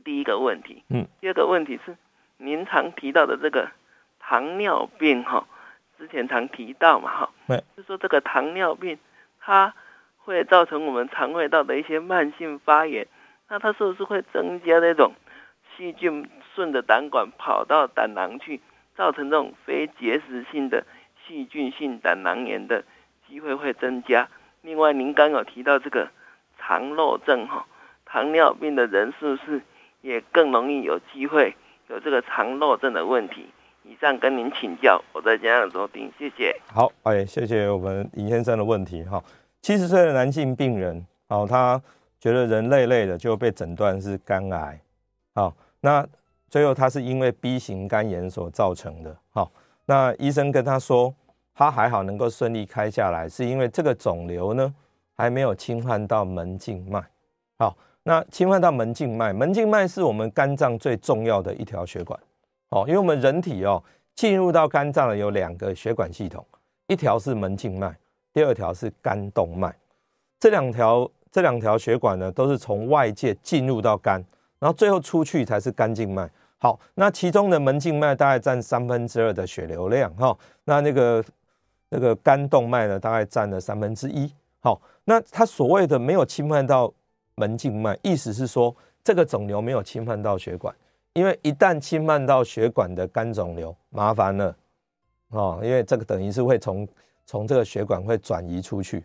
[0.05, 0.81] 第一个问题。
[0.87, 1.97] 嗯，第二个问题是，
[2.37, 3.69] 您常提到的这个
[4.21, 5.45] 糖尿病，哈，
[5.99, 7.29] 之前常提到嘛，哈，
[7.75, 8.97] 就说这个糖尿病
[9.41, 9.73] 它
[10.19, 13.05] 会造成我们肠胃道的一些慢性发炎，
[13.49, 15.11] 那它是不是会增加那种
[15.75, 18.61] 细菌顺着胆管跑到胆囊去，
[18.95, 20.85] 造成这种非结石性的
[21.25, 22.83] 细菌性胆囊炎的
[23.27, 24.29] 机会会增加？
[24.61, 26.09] 另外，您刚有提到这个
[26.59, 27.65] 肠漏症，哈，
[28.05, 29.61] 糖尿病的人是不是
[30.01, 31.55] 也更容易有机会
[31.87, 33.47] 有这个肠漏症的问题？
[33.83, 36.55] 以上跟您请教，我在家长收听，谢谢。
[36.71, 39.23] 好，哎，谢谢我们尹先生的问题，哈。
[39.61, 41.81] 七十岁的男性病人，哦，他
[42.19, 44.79] 觉得人累累的，就被诊断是肝癌，
[45.33, 46.07] 好，那
[46.51, 49.49] 最后他是因为 B 型肝炎所造成的，好，
[49.85, 51.11] 那医生跟他说，
[51.55, 54.75] 他还好能够顺利开下来，是因为这个肿瘤呢
[55.15, 57.01] 还没有侵犯到门静脉，
[57.57, 62.19] 好，那侵犯到门静脉，门静脉是我们肝脏最重要的一条血管，
[62.71, 63.81] 哦，因为我们人体哦
[64.13, 66.45] 进入到肝脏的有两个血管系统，
[66.87, 67.95] 一条是门静脉。
[68.33, 69.75] 第二条是肝动脉，
[70.39, 74.23] 这两条这两条血管呢，都是从外界进入到肝，
[74.57, 76.29] 然后最后出去才是肝静脉。
[76.63, 81.25] 好，那其中的门静脉大概占三分之二的血流量，哈，那那个
[81.89, 84.31] 那个肝动脉呢，大概占了三分之一。
[84.59, 86.93] 好，那它所谓的没有侵犯到
[87.33, 90.71] 门静脉，意思是说这个肿瘤没有侵犯到血管，
[91.13, 94.55] 因为一旦侵犯到血管的肝肿瘤，麻烦了，
[95.29, 96.87] 哦，因为这个等于是会从
[97.25, 99.03] 从这个血管会转移出去，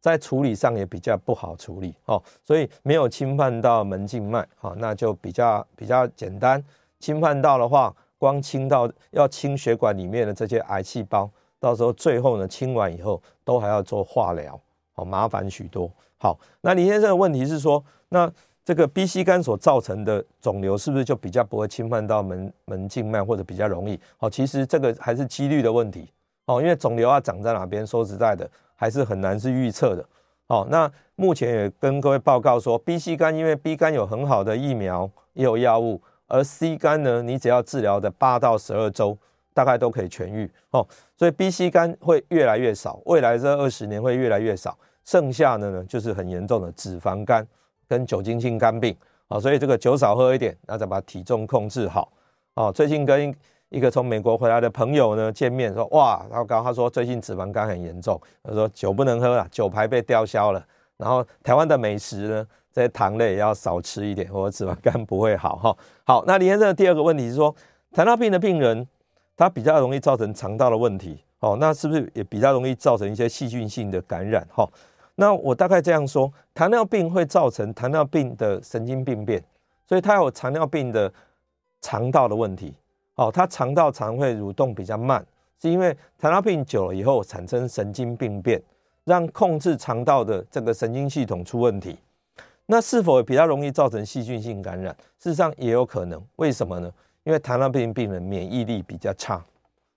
[0.00, 6.64] 在处理上也比较不好处理哦，所以没有侵犯到门静脉啊，那就比较比较简单。
[7.04, 14.58] 侵犯到的话，光清到要清血管里面的这些癌细胞，到时候最后呢清完以后都还要做化疗，
[14.94, 15.90] 好麻烦许多。
[16.16, 18.32] 好，那林先生的问题是说，那
[18.64, 24.00] 这个 B C 肝所造成的肿瘤是不是就比较不会侵犯到门门静脉，或者比较容易？
[24.16, 26.10] 好，其实这个还是几率的问题。
[26.46, 30.02] 哦，因为肿瘤要长在哪边，说实在的，还是很难是预测的。
[30.46, 39.16] 哦，那目前也跟各位报告说，B、C 肝因为 B 肝有很好的疫苗，也有药物，而 C 肝呢，你只要治疗的八到十二周，
[39.52, 40.50] 大概都可以痊愈。
[40.70, 47.46] 哦，所以 B、C 肝会越来越少，未来这二十年会越来越少，剩下的呢就是很严重的脂肪肝
[47.86, 48.96] 跟酒精性肝病。
[49.28, 52.12] 哦，所以这个酒少喝一点，那再把体重控制好。
[52.54, 53.34] 哦，最近跟
[53.70, 60.64] 一个从美国回来的朋友呢，见面说哇，然后刚他说最近脂肪肝很严重，他说酒不能喝了，酒牌被吊销了。
[60.96, 65.76] 然后台湾的美食呢，这些糖类也要少吃一点，或者脂肪肝不会好哈。
[66.04, 67.54] 好，那李先生的第二个问题是说，
[67.92, 68.86] 糖尿病的病人
[69.36, 74.46] 他比较容易造成肠道的问题，哦，那是不是也比较容易造成一些细菌性的感染？
[74.52, 74.68] 哈，
[75.16, 79.42] 那我大概这样说，糖尿病会造成糖尿病的神经病变，
[79.86, 81.12] 所以他有糖尿病的
[81.80, 82.74] 肠道的问题。
[83.16, 85.24] 哦，它肠道常会蠕动比较慢，
[85.62, 88.60] 是因为糖尿病久了以后产生神经病变，
[89.04, 91.98] 让控制肠道的这个神经系统出问题。
[92.66, 94.94] 那是否比较容易造成细菌性感染？
[95.18, 96.22] 事实上也有可能。
[96.36, 96.90] 为什么呢？
[97.24, 99.44] 因为糖尿病病人免疫力比较差。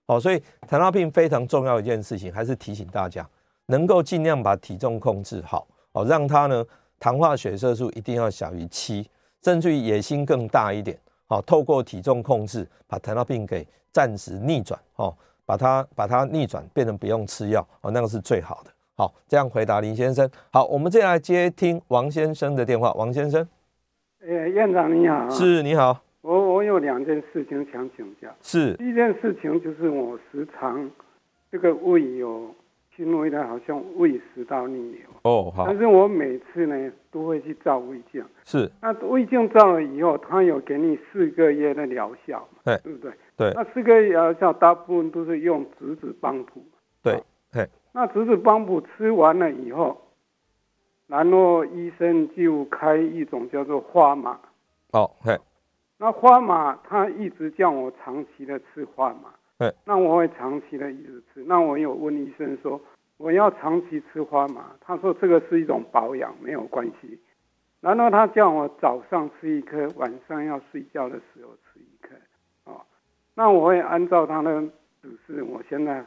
[0.06, 3.28] 哦，所以糖尿病非常重要一件事情，还是提醒大家，
[3.66, 5.66] 能够尽量把体重控制好。
[5.92, 6.64] 哦，让它呢，
[7.00, 9.08] 糖化血色素一定要小于七，
[9.42, 10.98] 甚至于野心更大一点。
[11.26, 15.14] 好，透过体重控制，把糖尿病给暂时逆转，哦，
[15.46, 18.70] 把它把它逆转，变成不用吃药，哦，那个是最好的。
[18.98, 20.28] 好，这样回答林先生。
[20.52, 22.92] 好，我们接下来接听王先生的电话。
[22.94, 23.48] 王先生，
[24.20, 28.28] 呃，院长你好，是，你好，我我有两件事情想请教。
[28.42, 30.90] 是，第一件事情就是我时常
[31.52, 32.52] 这个胃有。
[32.96, 35.64] 轻微的，好像胃食道逆流哦，好。
[35.68, 38.68] 但是我每次呢都会去照胃镜，是。
[38.82, 43.12] 那胃镜照了以后，他有给你四个月的疗效，对，对不对？
[43.36, 43.52] 对。
[43.54, 46.60] 那四个月疗效大部分都是用质子帮浦，
[47.00, 47.22] 对，嘿。
[48.00, 50.00] 那质子帮补吃完了以后，
[51.08, 54.38] 然后医生就开一种叫做花马，
[54.92, 55.36] 哦，嘿。
[55.96, 59.34] 那花马他一直叫我长期的吃花马。
[59.58, 61.42] 对，那我会长期的一直吃。
[61.42, 62.80] 那我有问医生说，
[63.16, 67.18] 我要长期吃花马，他说这个是一种保养，没有关系。
[67.80, 72.14] 然后他叫我早上吃一颗，晚上要睡觉的时候吃一颗。
[72.62, 72.80] 哦，
[73.34, 74.62] 那我会按照他的
[75.02, 76.06] 指示，我现在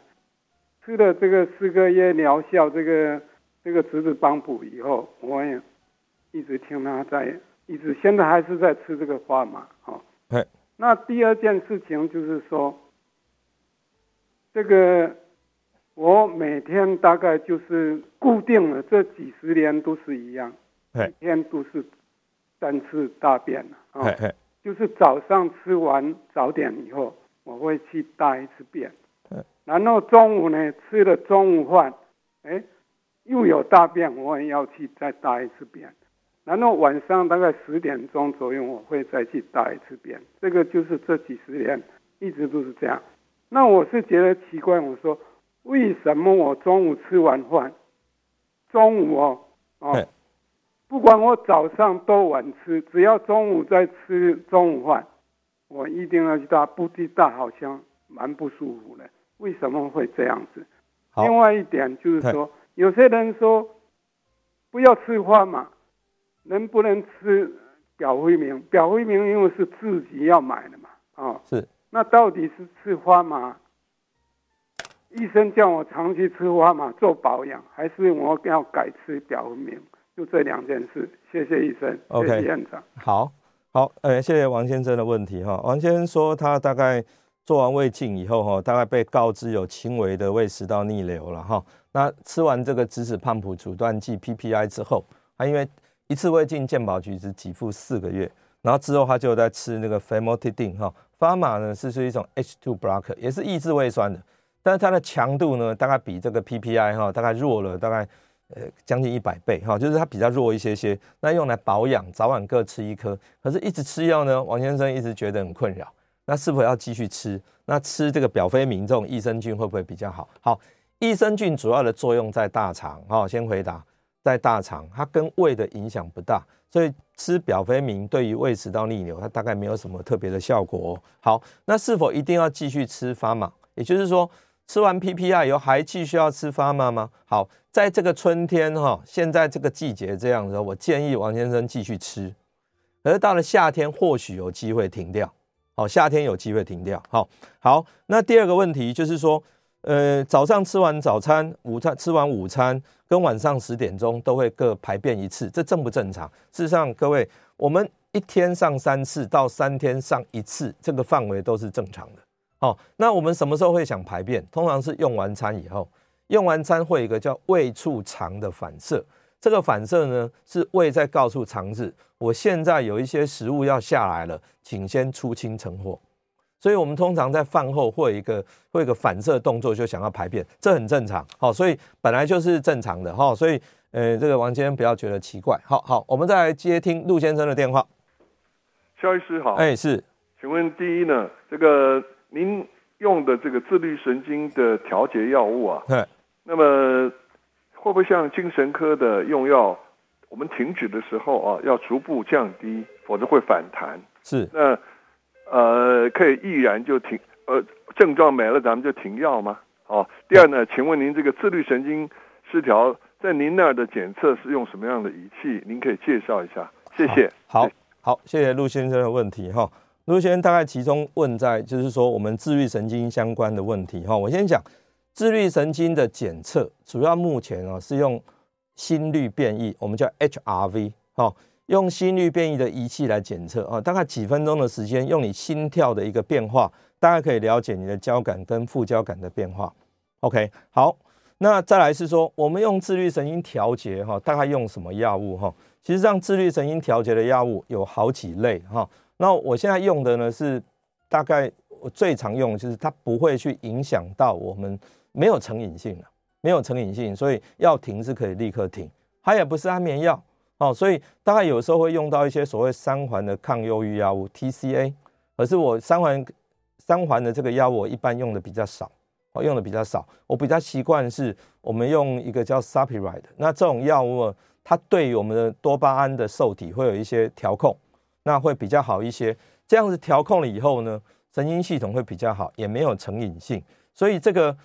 [0.84, 3.22] 吃了这个四个月疗效，这个
[3.64, 5.60] 这个侄子帮补以后，我也
[6.32, 7.34] 一直听他在，
[7.66, 9.68] 一直现在还是在吃这个花嘛。
[9.86, 10.46] 哦，对。
[10.78, 12.78] 那第二件事情就是说。
[14.54, 15.16] 这个
[15.94, 20.52] 我每天大概就是固定了，这几十年都是一样，
[20.92, 21.82] 每天都是
[22.60, 24.04] 三次大便啊，
[24.62, 27.16] 就是早上吃完早点以后，
[27.46, 28.92] 我会去大一次便，
[29.72, 31.94] 然后中午呢吃了中午饭，
[32.44, 32.62] 哎，
[33.24, 35.90] 又有大便，我也要去再大一次便。
[36.44, 40.22] 然后晚上大概十点钟左右，我会再去大一次便。
[40.42, 41.82] 这个就是这几十年
[42.20, 43.02] 一直都是这样。
[43.48, 45.18] 那我是觉得奇怪，我说
[45.64, 47.72] 为什么我中午吃完饭，
[48.74, 49.40] 中午哦
[49.80, 50.06] 哦，
[50.90, 55.08] 不管我早上多晚吃，只要中午在吃中午饭，
[55.70, 59.10] 我一定要去大，不去大好像蛮不舒服的。
[59.42, 60.66] 为什么会这样子？
[61.18, 63.70] 另外一点就是说，有些人说
[64.72, 65.68] 不要吃花嘛。
[66.44, 67.54] 能不能吃
[67.98, 68.60] 表飞明？
[68.64, 71.68] 表飞明因为是自己要买的嘛，啊、哦，是。
[71.92, 73.56] 那到底是吃花玛？
[75.10, 79.80] 医生叫我长期吃花玛做保养，还是我要改吃表飞明？
[80.18, 81.08] 就这两件事。
[81.32, 82.84] 谢谢医生，okay, 谢谢院长。
[82.96, 83.32] 好，
[83.72, 85.62] 好，呃，谢谢王先生的问题哈。
[85.64, 87.04] 王先生说他大概
[87.46, 91.64] 做完胃镜以后哈，大概被告知有轻微的胃食道逆流了哈。
[91.92, 95.04] 那吃完这个质子胖普阻断剂 PPI 之后，
[95.38, 95.68] 他因为
[96.08, 104.22] 一次胃镜健保局只给付四个月，然后之后他就在吃那个 famotidine 哈，Pharma 呢是是一种 H2 blocker，也是抑制胃酸的，
[104.62, 108.08] 但是它的强度呢大概比这个 PPI 哈大概弱了大概
[108.54, 110.98] 呃将近一百倍哈，就是它比较弱一些些。
[111.20, 115.92] 那用来保养，早晚各吃一颗，可是一直吃药呢，王先生一直觉得很困扰。
[116.26, 117.42] 那是否要继续吃？
[117.66, 120.28] 那吃这个表飞明这种益生菌会不会比较好？
[120.42, 120.60] 好，
[121.00, 123.84] 益生菌主要的作用在大肠哈，先回答。
[124.24, 130.96] 在大肠，它跟胃的影响不大，所以吃表飞明对于胃食道逆流，它大概没有什么特别的效果。
[131.20, 133.50] 好，那是否一定要继续吃 Pharma？
[133.74, 134.30] 也就是说，
[134.68, 137.10] 吃完 PPI 以后还继续要吃 Pharma 吗？
[137.26, 142.32] 好，在这个春天哈，现在这个季节这样子，我建议王先生继续吃。
[143.02, 145.34] 而到了夏天，或许有机会停掉。
[145.82, 147.02] 好，夏天有机会停掉。
[147.10, 149.42] 好，好，那第二个问题就是说。
[149.84, 156.32] 呃，早上吃完早餐，午餐吃完午餐，跟晚上十点钟都会各排便一次，这正不正常？
[156.52, 162.22] 事实上，各位，我们一天上三次到三天上一次，这个范围都是正常的。
[162.60, 164.46] 好，那我们什么时候会想排便？
[164.52, 165.90] 通常是用完餐以后，
[166.28, 169.04] 用完餐会有一个叫胃触肠的反射，
[169.42, 176.00] 这个反射呢，是胃在告诉肠子，我现在有一些食物要下来了，请先出清成货。
[176.60, 178.40] 所以，我们通常在饭后会有一个
[178.72, 181.26] 会有一个反射动作，就想要排便，这很正常。
[181.40, 183.34] 好，所以本来就是正常的哈。
[183.34, 185.60] 所以，呃，这个王先生不要觉得奇怪。
[185.66, 187.84] 好好，我们再来接听陆先生的电话。
[189.02, 190.04] 肖医师好，哎是，
[190.40, 192.64] 请问第一呢，这个您
[193.00, 196.06] 用的这个自律神经的调节药物啊，对，
[196.44, 197.12] 那么
[197.82, 199.78] 会不会像精神科的用药，
[200.30, 204.00] 我们停止的时候啊，要逐步降低，否则会反弹？
[204.24, 204.78] 是，那。
[205.54, 207.62] 呃，可以毅然就停，呃，
[207.98, 209.60] 症状没了，咱们就停药吗？
[209.88, 212.10] 哦，第二呢，请问您这个自律神经
[212.50, 215.62] 失调在您那儿的检测是用什么样的仪器？
[215.66, 217.30] 您可以介绍一下，谢谢。
[217.48, 217.68] 好，
[218.00, 219.70] 好，谢谢陆先生的问题哈。
[220.06, 224.16] 陆先生大概其中问在就是说我们自律神经相关的问题哈。
[224.16, 224.62] 我先讲
[225.14, 228.22] 自律神经的检测，主要目前啊是用
[228.76, 231.34] 心率变异，我们叫 HRV 哈。
[231.68, 236.70] 用心率变异的仪器来检测啊，大概几分钟的时间，用你心跳的一个变化，
[237.00, 239.74] 大概可以了解你的交感跟副交感的变化。
[240.20, 240.94] OK，好，
[241.38, 245.54] 那再来是说，我们用自律神经调节哈，大概用什么药物哈？
[245.82, 248.90] 其实让自律神经调节的药物有好几类哈。
[249.16, 250.62] 那我现在用的呢是
[251.08, 254.78] 大概我最常用就是它不会去影响到我们
[255.12, 256.06] 没有成瘾性的，
[256.42, 258.90] 没有成瘾性，所以要停是可以立刻停。
[259.24, 260.22] 它也不是安眠药。
[260.58, 264.94] 哦，所以大概有时候会用到一些所谓三环的抗忧郁药物 TCA，
[265.36, 266.24] 可是我三环
[266.78, 268.92] 三环的这个药物我一般用的比较少，
[269.34, 270.08] 哦，用的比较少。
[270.28, 274.32] 我比较习惯是我们用一个叫 Sapiride，那这种药物
[274.64, 277.76] 它对于我们的多巴胺的受体会有一些调控，
[278.22, 279.36] 那会比较好一些。
[279.68, 281.02] 这样子调控了以后呢，
[281.34, 283.64] 神经系统会比较好，也没有成瘾性，
[283.96, 284.56] 所以这个。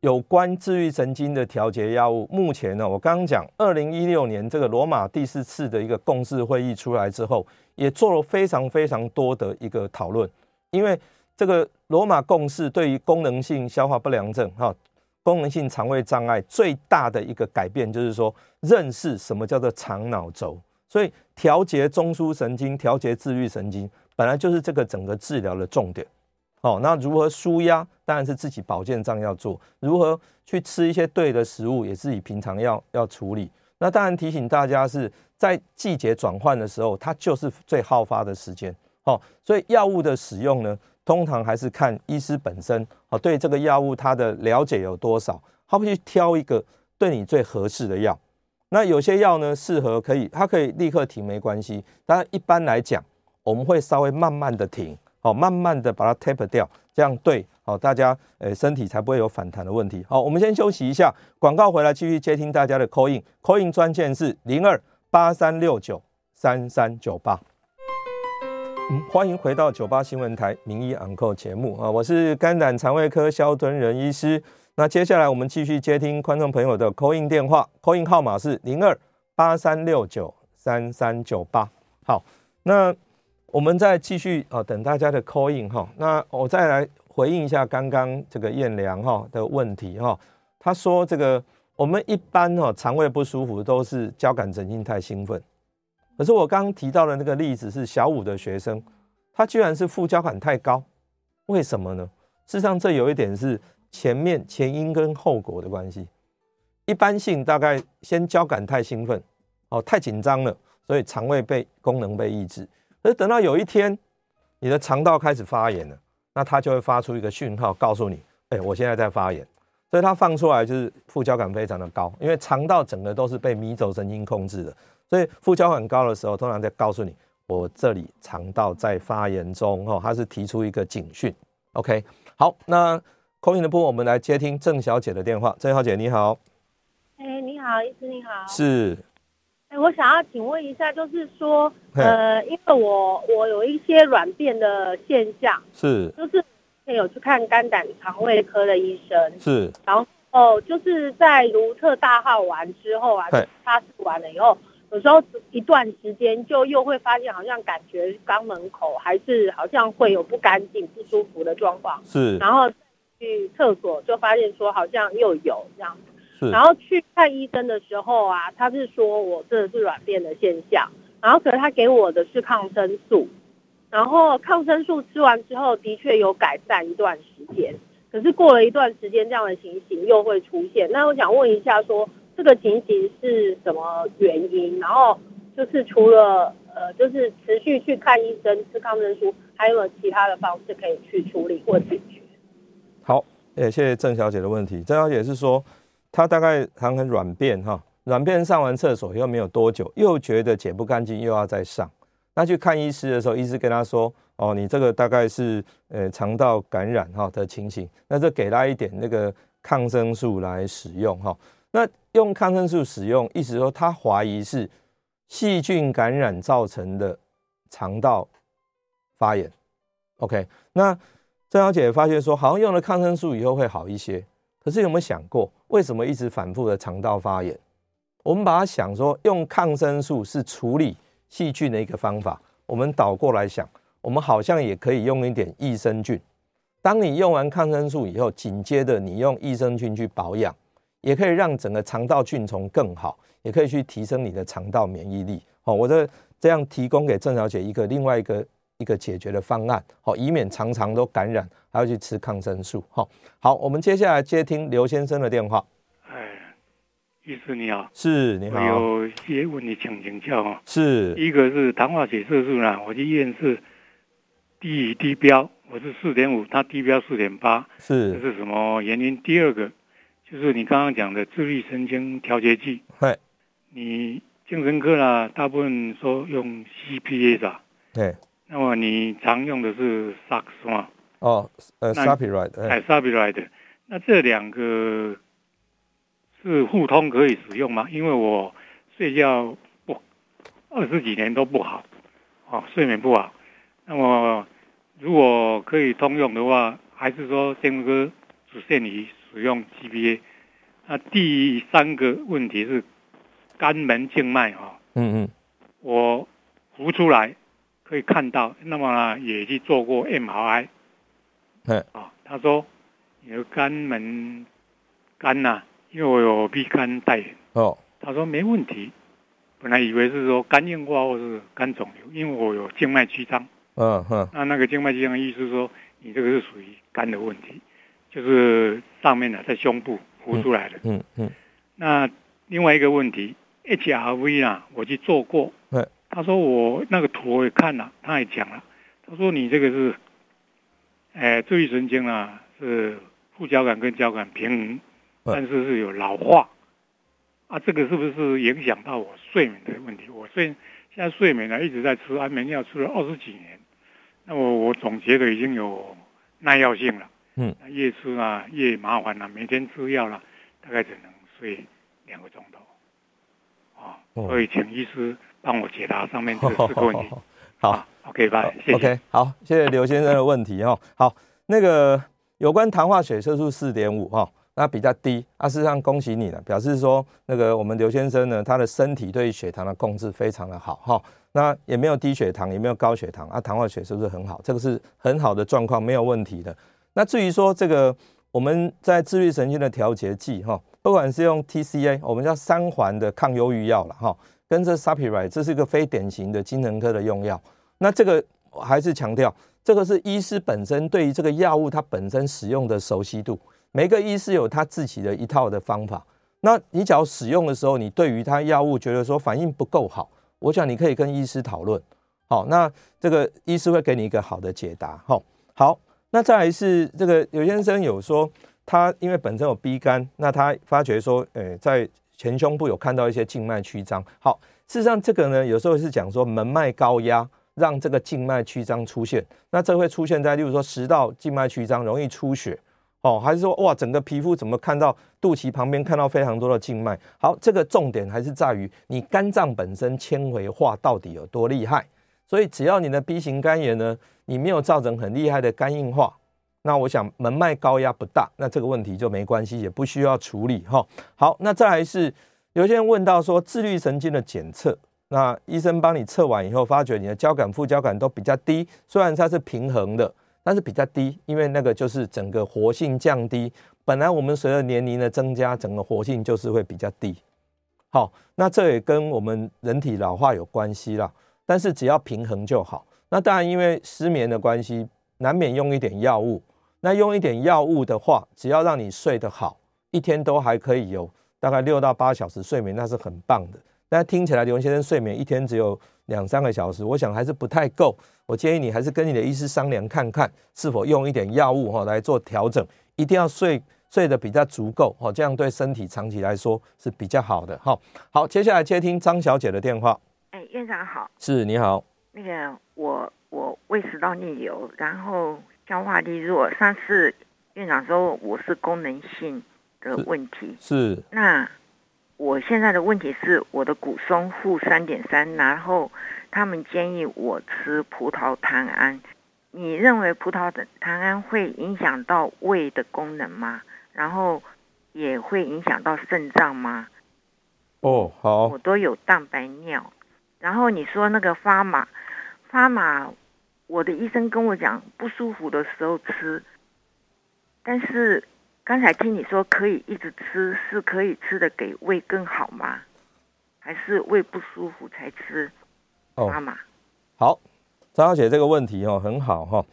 [0.00, 10.28] 有关自愈神经的调节药物，目前呢，我刚刚讲，二零一六年这个罗马第四次的一个共识会议出来之后，也做了非常非常多的一个讨论。
[10.70, 10.98] 因为
[11.36, 14.74] 这个罗马共识对于功能性消化不良症、哈
[15.22, 20.60] 功能性肠胃障碍最大的一个改变，就是说认识什么叫做肠脑轴。
[20.88, 26.06] 所以调节中枢神经、调节自愈神经，本来就是这个整个治疗的重点。
[26.66, 27.86] 好，那如何舒压？
[28.04, 29.60] 当然是自己保健上要做。
[29.78, 33.48] 如何去吃一些对的食物，也自己平常要要处理。
[33.78, 38.74] 那当然提醒大家是在季节转换的时候，它就是最好发的时间。
[39.04, 46.60] 好，所以药物的使用呢，通常还是看医师本身哦，对这个药物它的了解有多少，他会去挑一个
[46.98, 48.18] 对你最合适的药。
[48.70, 51.84] 那有些药呢，适合可以，它可以立刻停没关系。
[52.04, 53.00] 但一般来讲，
[53.44, 54.98] 我们会稍微慢慢的停。
[55.26, 60.06] 好，慢慢的把它 taper 掉，这样对，好，大家诶身体才不会有反弹的问题。
[60.08, 66.00] 好，我们先休息一下，广告回来继续接听大家的 call in，call in 专线是零二八三六九
[66.32, 67.40] 三三九八。
[68.92, 74.40] 嗯，欢迎回到九八新闻台名医 on call 节目啊，我是肝胆肠胃科萧敦仁医师。
[74.76, 78.96] 那接下来我们继续接听观众朋友的 call in 电话，call in 号码是零二
[79.34, 81.68] 八三六九三三九八。
[82.04, 82.24] 好，
[82.62, 82.94] 那。
[83.56, 85.88] 我们再继续啊，等大家的 call in 哈。
[85.96, 90.18] 那我再来回应一下刚刚这个彦良哈的问题哈。
[90.58, 91.42] 他说这个
[91.74, 95.42] 我们一般哈肠胃不舒服都是交感神经太兴奋，
[96.18, 98.82] 可是我刚刚提到的那个例子是小五的学生，
[99.32, 100.84] 他居然是副交感太高，
[101.46, 102.04] 为什么呢？
[102.44, 103.58] 事实上这有一点是
[103.90, 106.06] 前面前因跟后果的关系。
[106.84, 109.18] 一般性大概先交感太兴奋
[109.70, 110.54] 哦，太紧张了，
[110.86, 112.68] 所以肠胃被功能被抑制。
[113.06, 113.96] 而等到有一天，
[114.58, 115.96] 你的肠道开始发炎了，
[116.34, 119.46] 那它就会发出一个讯号，告诉你，哎，我现在在发炎。
[119.88, 124.76] 所以它放出来就是副交感非常的高，因为肠道整个都是被迷走神经控制的，
[125.08, 127.14] 所以副交感高的时候，通常在告诉你，
[127.46, 131.32] 我这里肠道在发炎中，哦，它是提出一个警讯。
[131.74, 132.04] OK，
[132.34, 133.00] 好，那
[133.40, 135.54] call in 的部分，我们来接听郑小姐的电话。
[135.60, 136.36] 郑小姐你好，
[137.18, 138.98] 哎，你好，医师你好，是。
[139.78, 146.44] 我想要请问一下，就是说，呃，因为我我有一些软便的现象，是，就是
[146.86, 153.28] 有去看肝胆肠胃科的医生，是，然后就是在如特大号完之后啊，
[153.64, 154.56] 擦拭完了以后，
[154.90, 162.70] 有时候一段时间就又会发现，好像感觉肛门口还是好像会有不干净、不舒服的状况，是，然后
[163.18, 166.12] 去厕所就发现说好像又有这样子。
[166.38, 170.90] 是然后去看医生的时候啊，他是说我这是软便的现象，
[171.22, 173.26] 然后可是他给我的是抗生素，
[173.90, 177.74] 然后抗生素吃完之后的确有改善一段时间，
[178.12, 180.90] 可是过了一段时间这样的情形又会出现。
[180.90, 184.78] 那我想问一下说，说这个情形是什么原因？
[184.78, 185.18] 然后
[185.56, 192.20] 就是除了呃，就是持续去看医生吃抗生素，还有没有其他的方式可以去处理或解决？
[193.02, 193.24] 好，
[193.54, 194.82] 也谢谢郑小姐的问题。
[194.82, 195.64] 郑小姐是说。
[196.16, 201.90] 他大概常很软便哈，软便上完厕所又没有多久，又觉得解不干净，又要再上。
[202.32, 211.36] 那去看医师的时候，医师跟他说：“哦，你这个大概是呃肠道感染哈的情形。”那就给他一点那个抗生素来使用哈。
[211.70, 214.66] 那用抗生素使用，意思说他怀疑是
[215.28, 217.18] 细菌感染造成的
[217.68, 218.26] 肠道
[219.18, 219.52] 发炎。
[220.16, 220.98] OK，那
[221.50, 224.24] 郑小姐发现说，好像用了抗生素以后会好一些。
[224.64, 227.58] 可是有没有想过，为什么一直反复的肠道发炎？
[228.22, 230.96] 我们把它想说，用抗生素是处理
[231.28, 232.40] 细菌的一个方法。
[232.66, 233.68] 我们倒过来想，
[234.00, 236.20] 我们好像也可以用一点益生菌。
[236.82, 240.54] 当你用完抗生素以后，紧接着你用益生菌去保养，
[241.00, 245.42] 也可以让整个肠道菌丛更好，也可以去提升你的肠道免疫力。
[245.62, 246.08] 好，我这
[246.40, 248.44] 这样提供给郑小姐一个另外一个。
[248.78, 252.84] 一个解决的方案，好，以免常常都感染，还要去吃抗生素。
[252.90, 253.08] 好，
[253.40, 255.64] 好，我们接下来接听刘先生的电话。
[256.06, 256.28] 哎，
[257.24, 260.60] 医师你好，是，你好，我有些问题请请教啊。
[260.66, 263.58] 是，一个是糖化血色素呢，我去验是
[264.60, 269.16] 低低标，我是四点五，他低标四点八，是，这是什么原因？
[269.22, 269.72] 第二个
[270.30, 273.16] 就是你刚刚讲的自律神经调节剂，对，
[273.70, 277.56] 你精神科啦，大部分说用 CPA 的，
[277.94, 278.14] 对。
[278.48, 280.88] 那么你常用的是 Sax 吗？
[281.18, 283.48] 哦，呃，Sapiride，哎，Sapiride，
[283.86, 285.16] 那这两个
[286.42, 287.88] 是互通可以使用吗？
[287.90, 288.54] 因为我
[288.96, 290.00] 睡觉不
[290.68, 291.84] 二十几年都不好，
[292.48, 293.32] 哦，睡眠不好。
[293.84, 294.46] 那么
[295.00, 298.12] 如果可以通用的话，还是说精神科
[298.52, 300.20] 只限于使用 GPA？
[300.86, 302.84] 那第三个问题是
[303.58, 305.28] 肝门静脉哈，嗯嗯，
[305.80, 306.28] 我
[306.76, 307.34] 浮出来。
[307.88, 310.66] 可以看到，那么呢也去做过 MRI，
[311.66, 312.66] 嗯，啊，他说
[313.20, 314.44] 你的肝门
[315.18, 318.90] 肝呐、啊，因为我有 B 肝带原，哦，他说没问题，
[319.60, 325.70] 本来以为是说肝硬化或是肝肿瘤，因为我有静脉曲张，嗯哼，那那个静脉曲张医师说，
[326.00, 327.60] 你这个是属于肝的问题，
[328.10, 330.80] 就是上面呢在胸部浮出来的。
[330.82, 331.26] 嗯嗯。
[331.26, 331.30] 嗯
[331.78, 332.10] 那
[332.46, 333.34] 另外一个问题
[333.64, 335.52] ，HRV 啊，我去做过。
[335.70, 335.86] 对。
[336.10, 338.62] 他说我那个图我也看了，他也讲了，
[339.06, 339.94] 他说你这个是，
[341.12, 342.98] 哎，自律神经啊是
[343.36, 344.80] 副交感跟交感平衡，
[345.24, 346.48] 但是是有老化。
[347.48, 350.08] 啊，这个是不是影响到我睡眠的问题？
[350.08, 350.46] 我睡
[350.92, 353.60] 现在睡眠呢一直在吃安眠药，吃了二十几年。
[354.24, 355.96] 那我我总觉得已经有
[356.40, 357.08] 耐药性了。
[357.36, 357.54] 嗯。
[357.68, 360.20] 越吃啊越麻烦了，每天吃药了，
[360.60, 361.64] 大概只能睡
[362.06, 362.58] 两个钟头。
[363.80, 365.16] 啊、哦，所以请医师
[365.46, 367.08] 帮我解答上面这四个 问题。
[367.60, 368.74] 好，OK，拜，谢谢。
[368.74, 370.76] OK，好，谢谢刘先生的问题哈。
[370.96, 371.14] 好，
[371.46, 372.02] 那个
[372.38, 374.28] 有关糖化血色素四点五哈。
[374.58, 381.00] 那比较低啊，事实上恭喜你了，表示说那个我们刘先生呢，他的身体对于血糖的控制非常的好哈。
[381.32, 384.40] 那也没有低血糖，也没有高血糖啊，糖化血是不是很好？
[384.42, 386.56] 这个是很好的状况，没有问题的。
[386.94, 387.94] 那至于说这个
[388.30, 394.16] 我们在自律神经的调节剂哈，不管是用 TCA，我们叫三环的抗忧郁药了哈，
[394.48, 397.40] 跟这 Sapiride，这是一个非典型的精神科的用药。
[397.78, 399.34] 那这个还是强调，
[399.64, 403.38] 这个是医师本身对于这个药物它本身使用的熟悉度。
[403.72, 406.02] 每个医师有他自己的一套的方法。
[406.40, 411.80] 那你只要使用的时候，你对于他药物觉得说反应不够好，我想你可以跟医师讨论。
[412.26, 415.02] 好，那这个医师会给你一个好的解答。
[415.04, 415.22] 好，
[415.54, 415.78] 好，
[416.10, 418.30] 那再来是这个刘先生有说
[418.64, 421.86] 他因为本身有 B 肝，那他发觉说，诶，在
[422.16, 424.04] 前胸部有看到一些静脉曲张。
[424.18, 424.38] 好，
[424.68, 432.58] 事实上这个呢，有时候是讲说门脉高压让这个静脉曲张出现，那这会出现在例如说食道静脉曲张容易出血。
[433.02, 436.98] 哦，还是说哇，整个皮肤怎么看到肚脐旁边看到非常多的静脉？
[437.18, 441.86] 好，这个重点还是在于你肝脏本身纤维化到底有多厉害。
[442.26, 446.12] 所以只要你的 B 型肝炎呢，你没有造成很厉害的肝硬化，
[446.66, 450.86] 那我想门脉高压不大，那这个问题就没关系，也不需要处理哈。
[451.14, 452.12] 好，那再来是
[452.52, 454.76] 有些人问到说自律神经的检测，
[455.08, 460.12] 那医生帮你测完以后，发觉你的交感副交感都比较低，虽然它是平衡的。
[460.46, 463.52] 但是比较低，因为那个就是整个活性降低。
[463.84, 467.16] 本来我们随着年龄的增加，整个活性就是会比较低。
[467.90, 471.12] 好，那这也跟我们人体老化有关系啦。
[471.44, 472.86] 但是只要平衡就好。
[473.08, 474.86] 那当然，因为失眠的关系，
[475.18, 476.40] 难免用一点药物。
[476.80, 479.58] 那用一点药物的话，只要让你睡得好，
[479.90, 481.10] 一天都还可以有
[481.40, 483.58] 大概六到八小时睡眠，那是很棒的。
[483.88, 487.96] 那听起来刘先生睡眠一天只有两三个小时，我想还是不太够。
[488.26, 492.64] 我建议你还是跟你的医师商量看看，是否用一点药物哈来做调整。
[492.96, 497.78] 一定要睡睡得比较足够哈，这样对身体长期来说是比较好的哈。
[498.10, 499.98] 好，接下来接听张小姐的电话。
[500.30, 501.08] 哎，院长好。
[501.18, 501.84] 是，你好。
[502.12, 506.50] 那个我我胃食道逆流，然后消化力弱。
[506.54, 507.14] 上次
[507.54, 509.42] 院长说我是功能性
[509.80, 510.56] 的问题。
[510.60, 510.94] 是。
[510.94, 511.48] 是那
[512.16, 515.90] 我现在的问题是我的骨松负三点三，然后。
[516.28, 519.00] 他们建议我吃葡萄糖胺，
[519.52, 523.62] 你认为葡萄糖胺会影响到胃的功能吗？
[523.94, 524.42] 然后
[524.92, 526.88] 也会影响到肾脏吗？
[527.80, 529.90] 哦，好，我都有蛋白尿。
[530.40, 531.88] 然后你说那个发马，
[532.50, 533.10] 发马，
[533.66, 536.42] 我的医生跟我讲不舒服的时候吃，
[537.62, 538.22] 但是
[538.64, 542.80] 刚才听你说可以一直吃，是可以吃的给胃更好吗？
[543.58, 545.50] 还是胃不舒服才吃？
[546.14, 546.32] 哦，
[547.16, 547.40] 好，
[547.92, 549.64] 张小姐这个问题哦很好哈。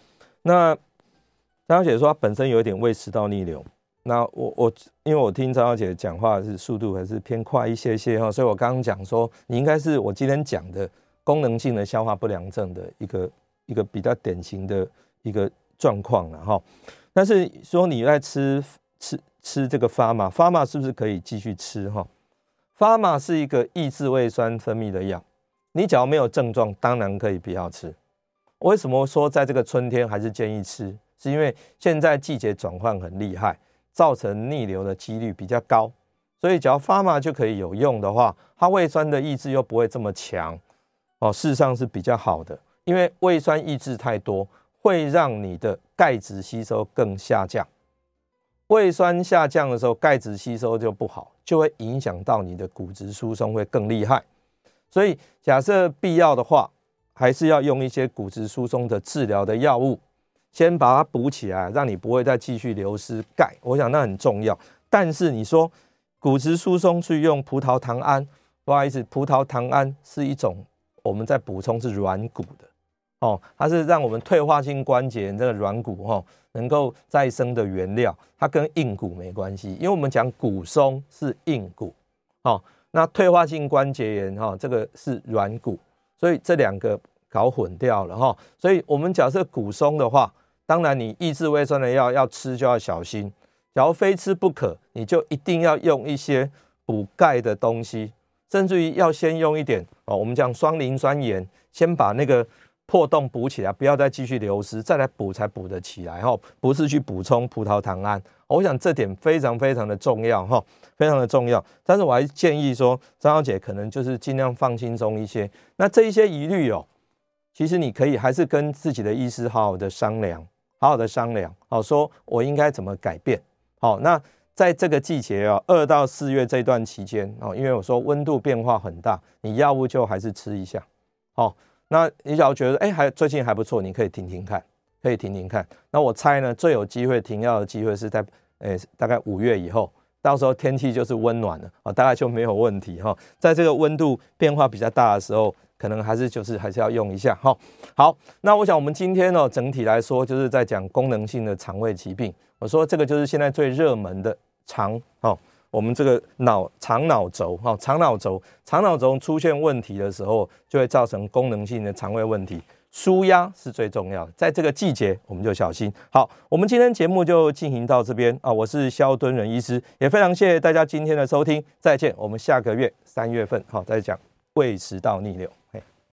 [0.41, 0.75] 那
[1.67, 3.63] 张小姐说她本身有一点胃食道逆流，
[4.01, 4.73] 那我我
[5.03, 10.89] 因为我听张小姐讲话是速度还是偏快一些些哈，所以我刚刚讲说你应该是我今天讲的
[11.23, 13.29] 功能性的消化不良症的一个
[13.65, 14.87] 一个比较典型的
[15.21, 16.61] 一个状况了哈。
[17.13, 18.63] 但是说你在吃
[18.99, 22.05] 吃吃这个发玛，发玛是不是可以继续吃哈？
[22.73, 25.23] 发玛是一个抑制胃酸分泌的药。
[25.73, 27.93] 你只要没有症状，当然可以不要吃。
[28.59, 30.95] 为什么说在这个春天还是建议吃？
[31.17, 33.57] 是因为现在季节转换很厉害，
[33.91, 35.91] 造成逆流的几率比较高，
[36.39, 40.57] 所以只要发麻就可以有用的话，它胃酸的抑制又不会这么强
[41.19, 42.59] 哦，事实上是比较好的。
[42.85, 44.47] 因为胃酸抑制太多，
[44.81, 47.65] 会让你的钙质吸收更下降。
[48.67, 54.23] 胃酸下降的时候，钙质吸收就不好，就会影响到你的骨质疏松会更厉害。
[54.89, 56.69] 所以，假设必要的话，
[57.13, 59.99] 还是要用一些骨质疏松的治疗的药物，
[60.51, 63.55] 先把它补起来，让你不会再继续流失钙。
[63.61, 64.57] 我想那很重要。
[64.89, 65.71] 但是你说
[66.19, 68.27] 骨质疏松去用葡萄糖胺，
[68.63, 70.65] 不好意思，葡萄糖胺是一种
[71.03, 72.67] 我们在补充是软骨的，
[73.23, 76.21] 哦，它是让我们退化性关节炎这个软骨哈
[76.51, 81.93] 能够再生的原料，它跟硬骨没关系，因为我们讲骨松是硬骨，
[82.41, 82.61] 哦，
[82.91, 85.79] 那退化性关节炎哈这个是软骨，
[86.19, 86.99] 所以这两个
[87.29, 90.29] 搞混掉了哈，所以我们假设骨松的话，
[90.65, 93.31] 当然你抑制胃酸的药要吃就要小心，
[93.73, 96.51] 假如非吃不可，你就一定要用一些
[96.85, 98.11] 补钙的东西，
[98.51, 102.45] 甚至于要先用一点哦，我们讲双磷酸盐，先把那个。
[102.93, 108.21] 破洞补起来，不要再继续流失，再来补才补得起来哈，不是去补充葡萄糖胺。
[108.45, 110.63] 我想这点非常非常的重要哈，
[110.95, 111.65] 非常的重要。
[111.83, 115.49] 但是我还建议说，张小姐可能就是尽量放轻松一些。
[115.77, 116.85] 那这一些疑虑哦，
[117.51, 120.45] 其实你可以还是跟自己的医师好好的商量，
[120.77, 123.41] 好好的商量，好说我应该怎么改变。
[123.79, 124.21] 好，那
[124.53, 130.85] 在这个季节啊，二到四月这段期间哦，因为我说温度变化很大，你药物就还是吃一下，
[131.33, 131.55] 好。
[131.89, 134.63] 那你只要觉得哎，还最近还不错，你可以停停看，
[135.01, 135.65] 可以停停看。
[135.91, 138.25] 那我猜呢，最有机会停药的机会是在
[138.59, 143.15] 哎，大概五月以后，到时候天气就是温暖了啊，大概就没有问题哈。
[143.37, 147.55] 在这个温度变化比较大的时候，可能还是就是还是要用一下哈。
[147.93, 152.33] 好，那我想我们今天呢，整体来说就是在讲功能性的肠胃疾病。
[152.59, 155.37] 我说这个就是现在最热门的肠哦。
[155.73, 162.61] 我们这个脑肠脑轴哈，肠脑轴肠脑轴出现问题的时候，就会造成功能性的肠胃问题。
[162.91, 165.91] 舒压是最重要的，在这个季节我们就小心。
[166.11, 174.15] 好，我们今天节目就进行到这边啊，我是肖敦仁医师，也非常谢谢大家今天的收听，再见，我们下个月三月份好再讲
[174.53, 175.49] 胃食道逆流。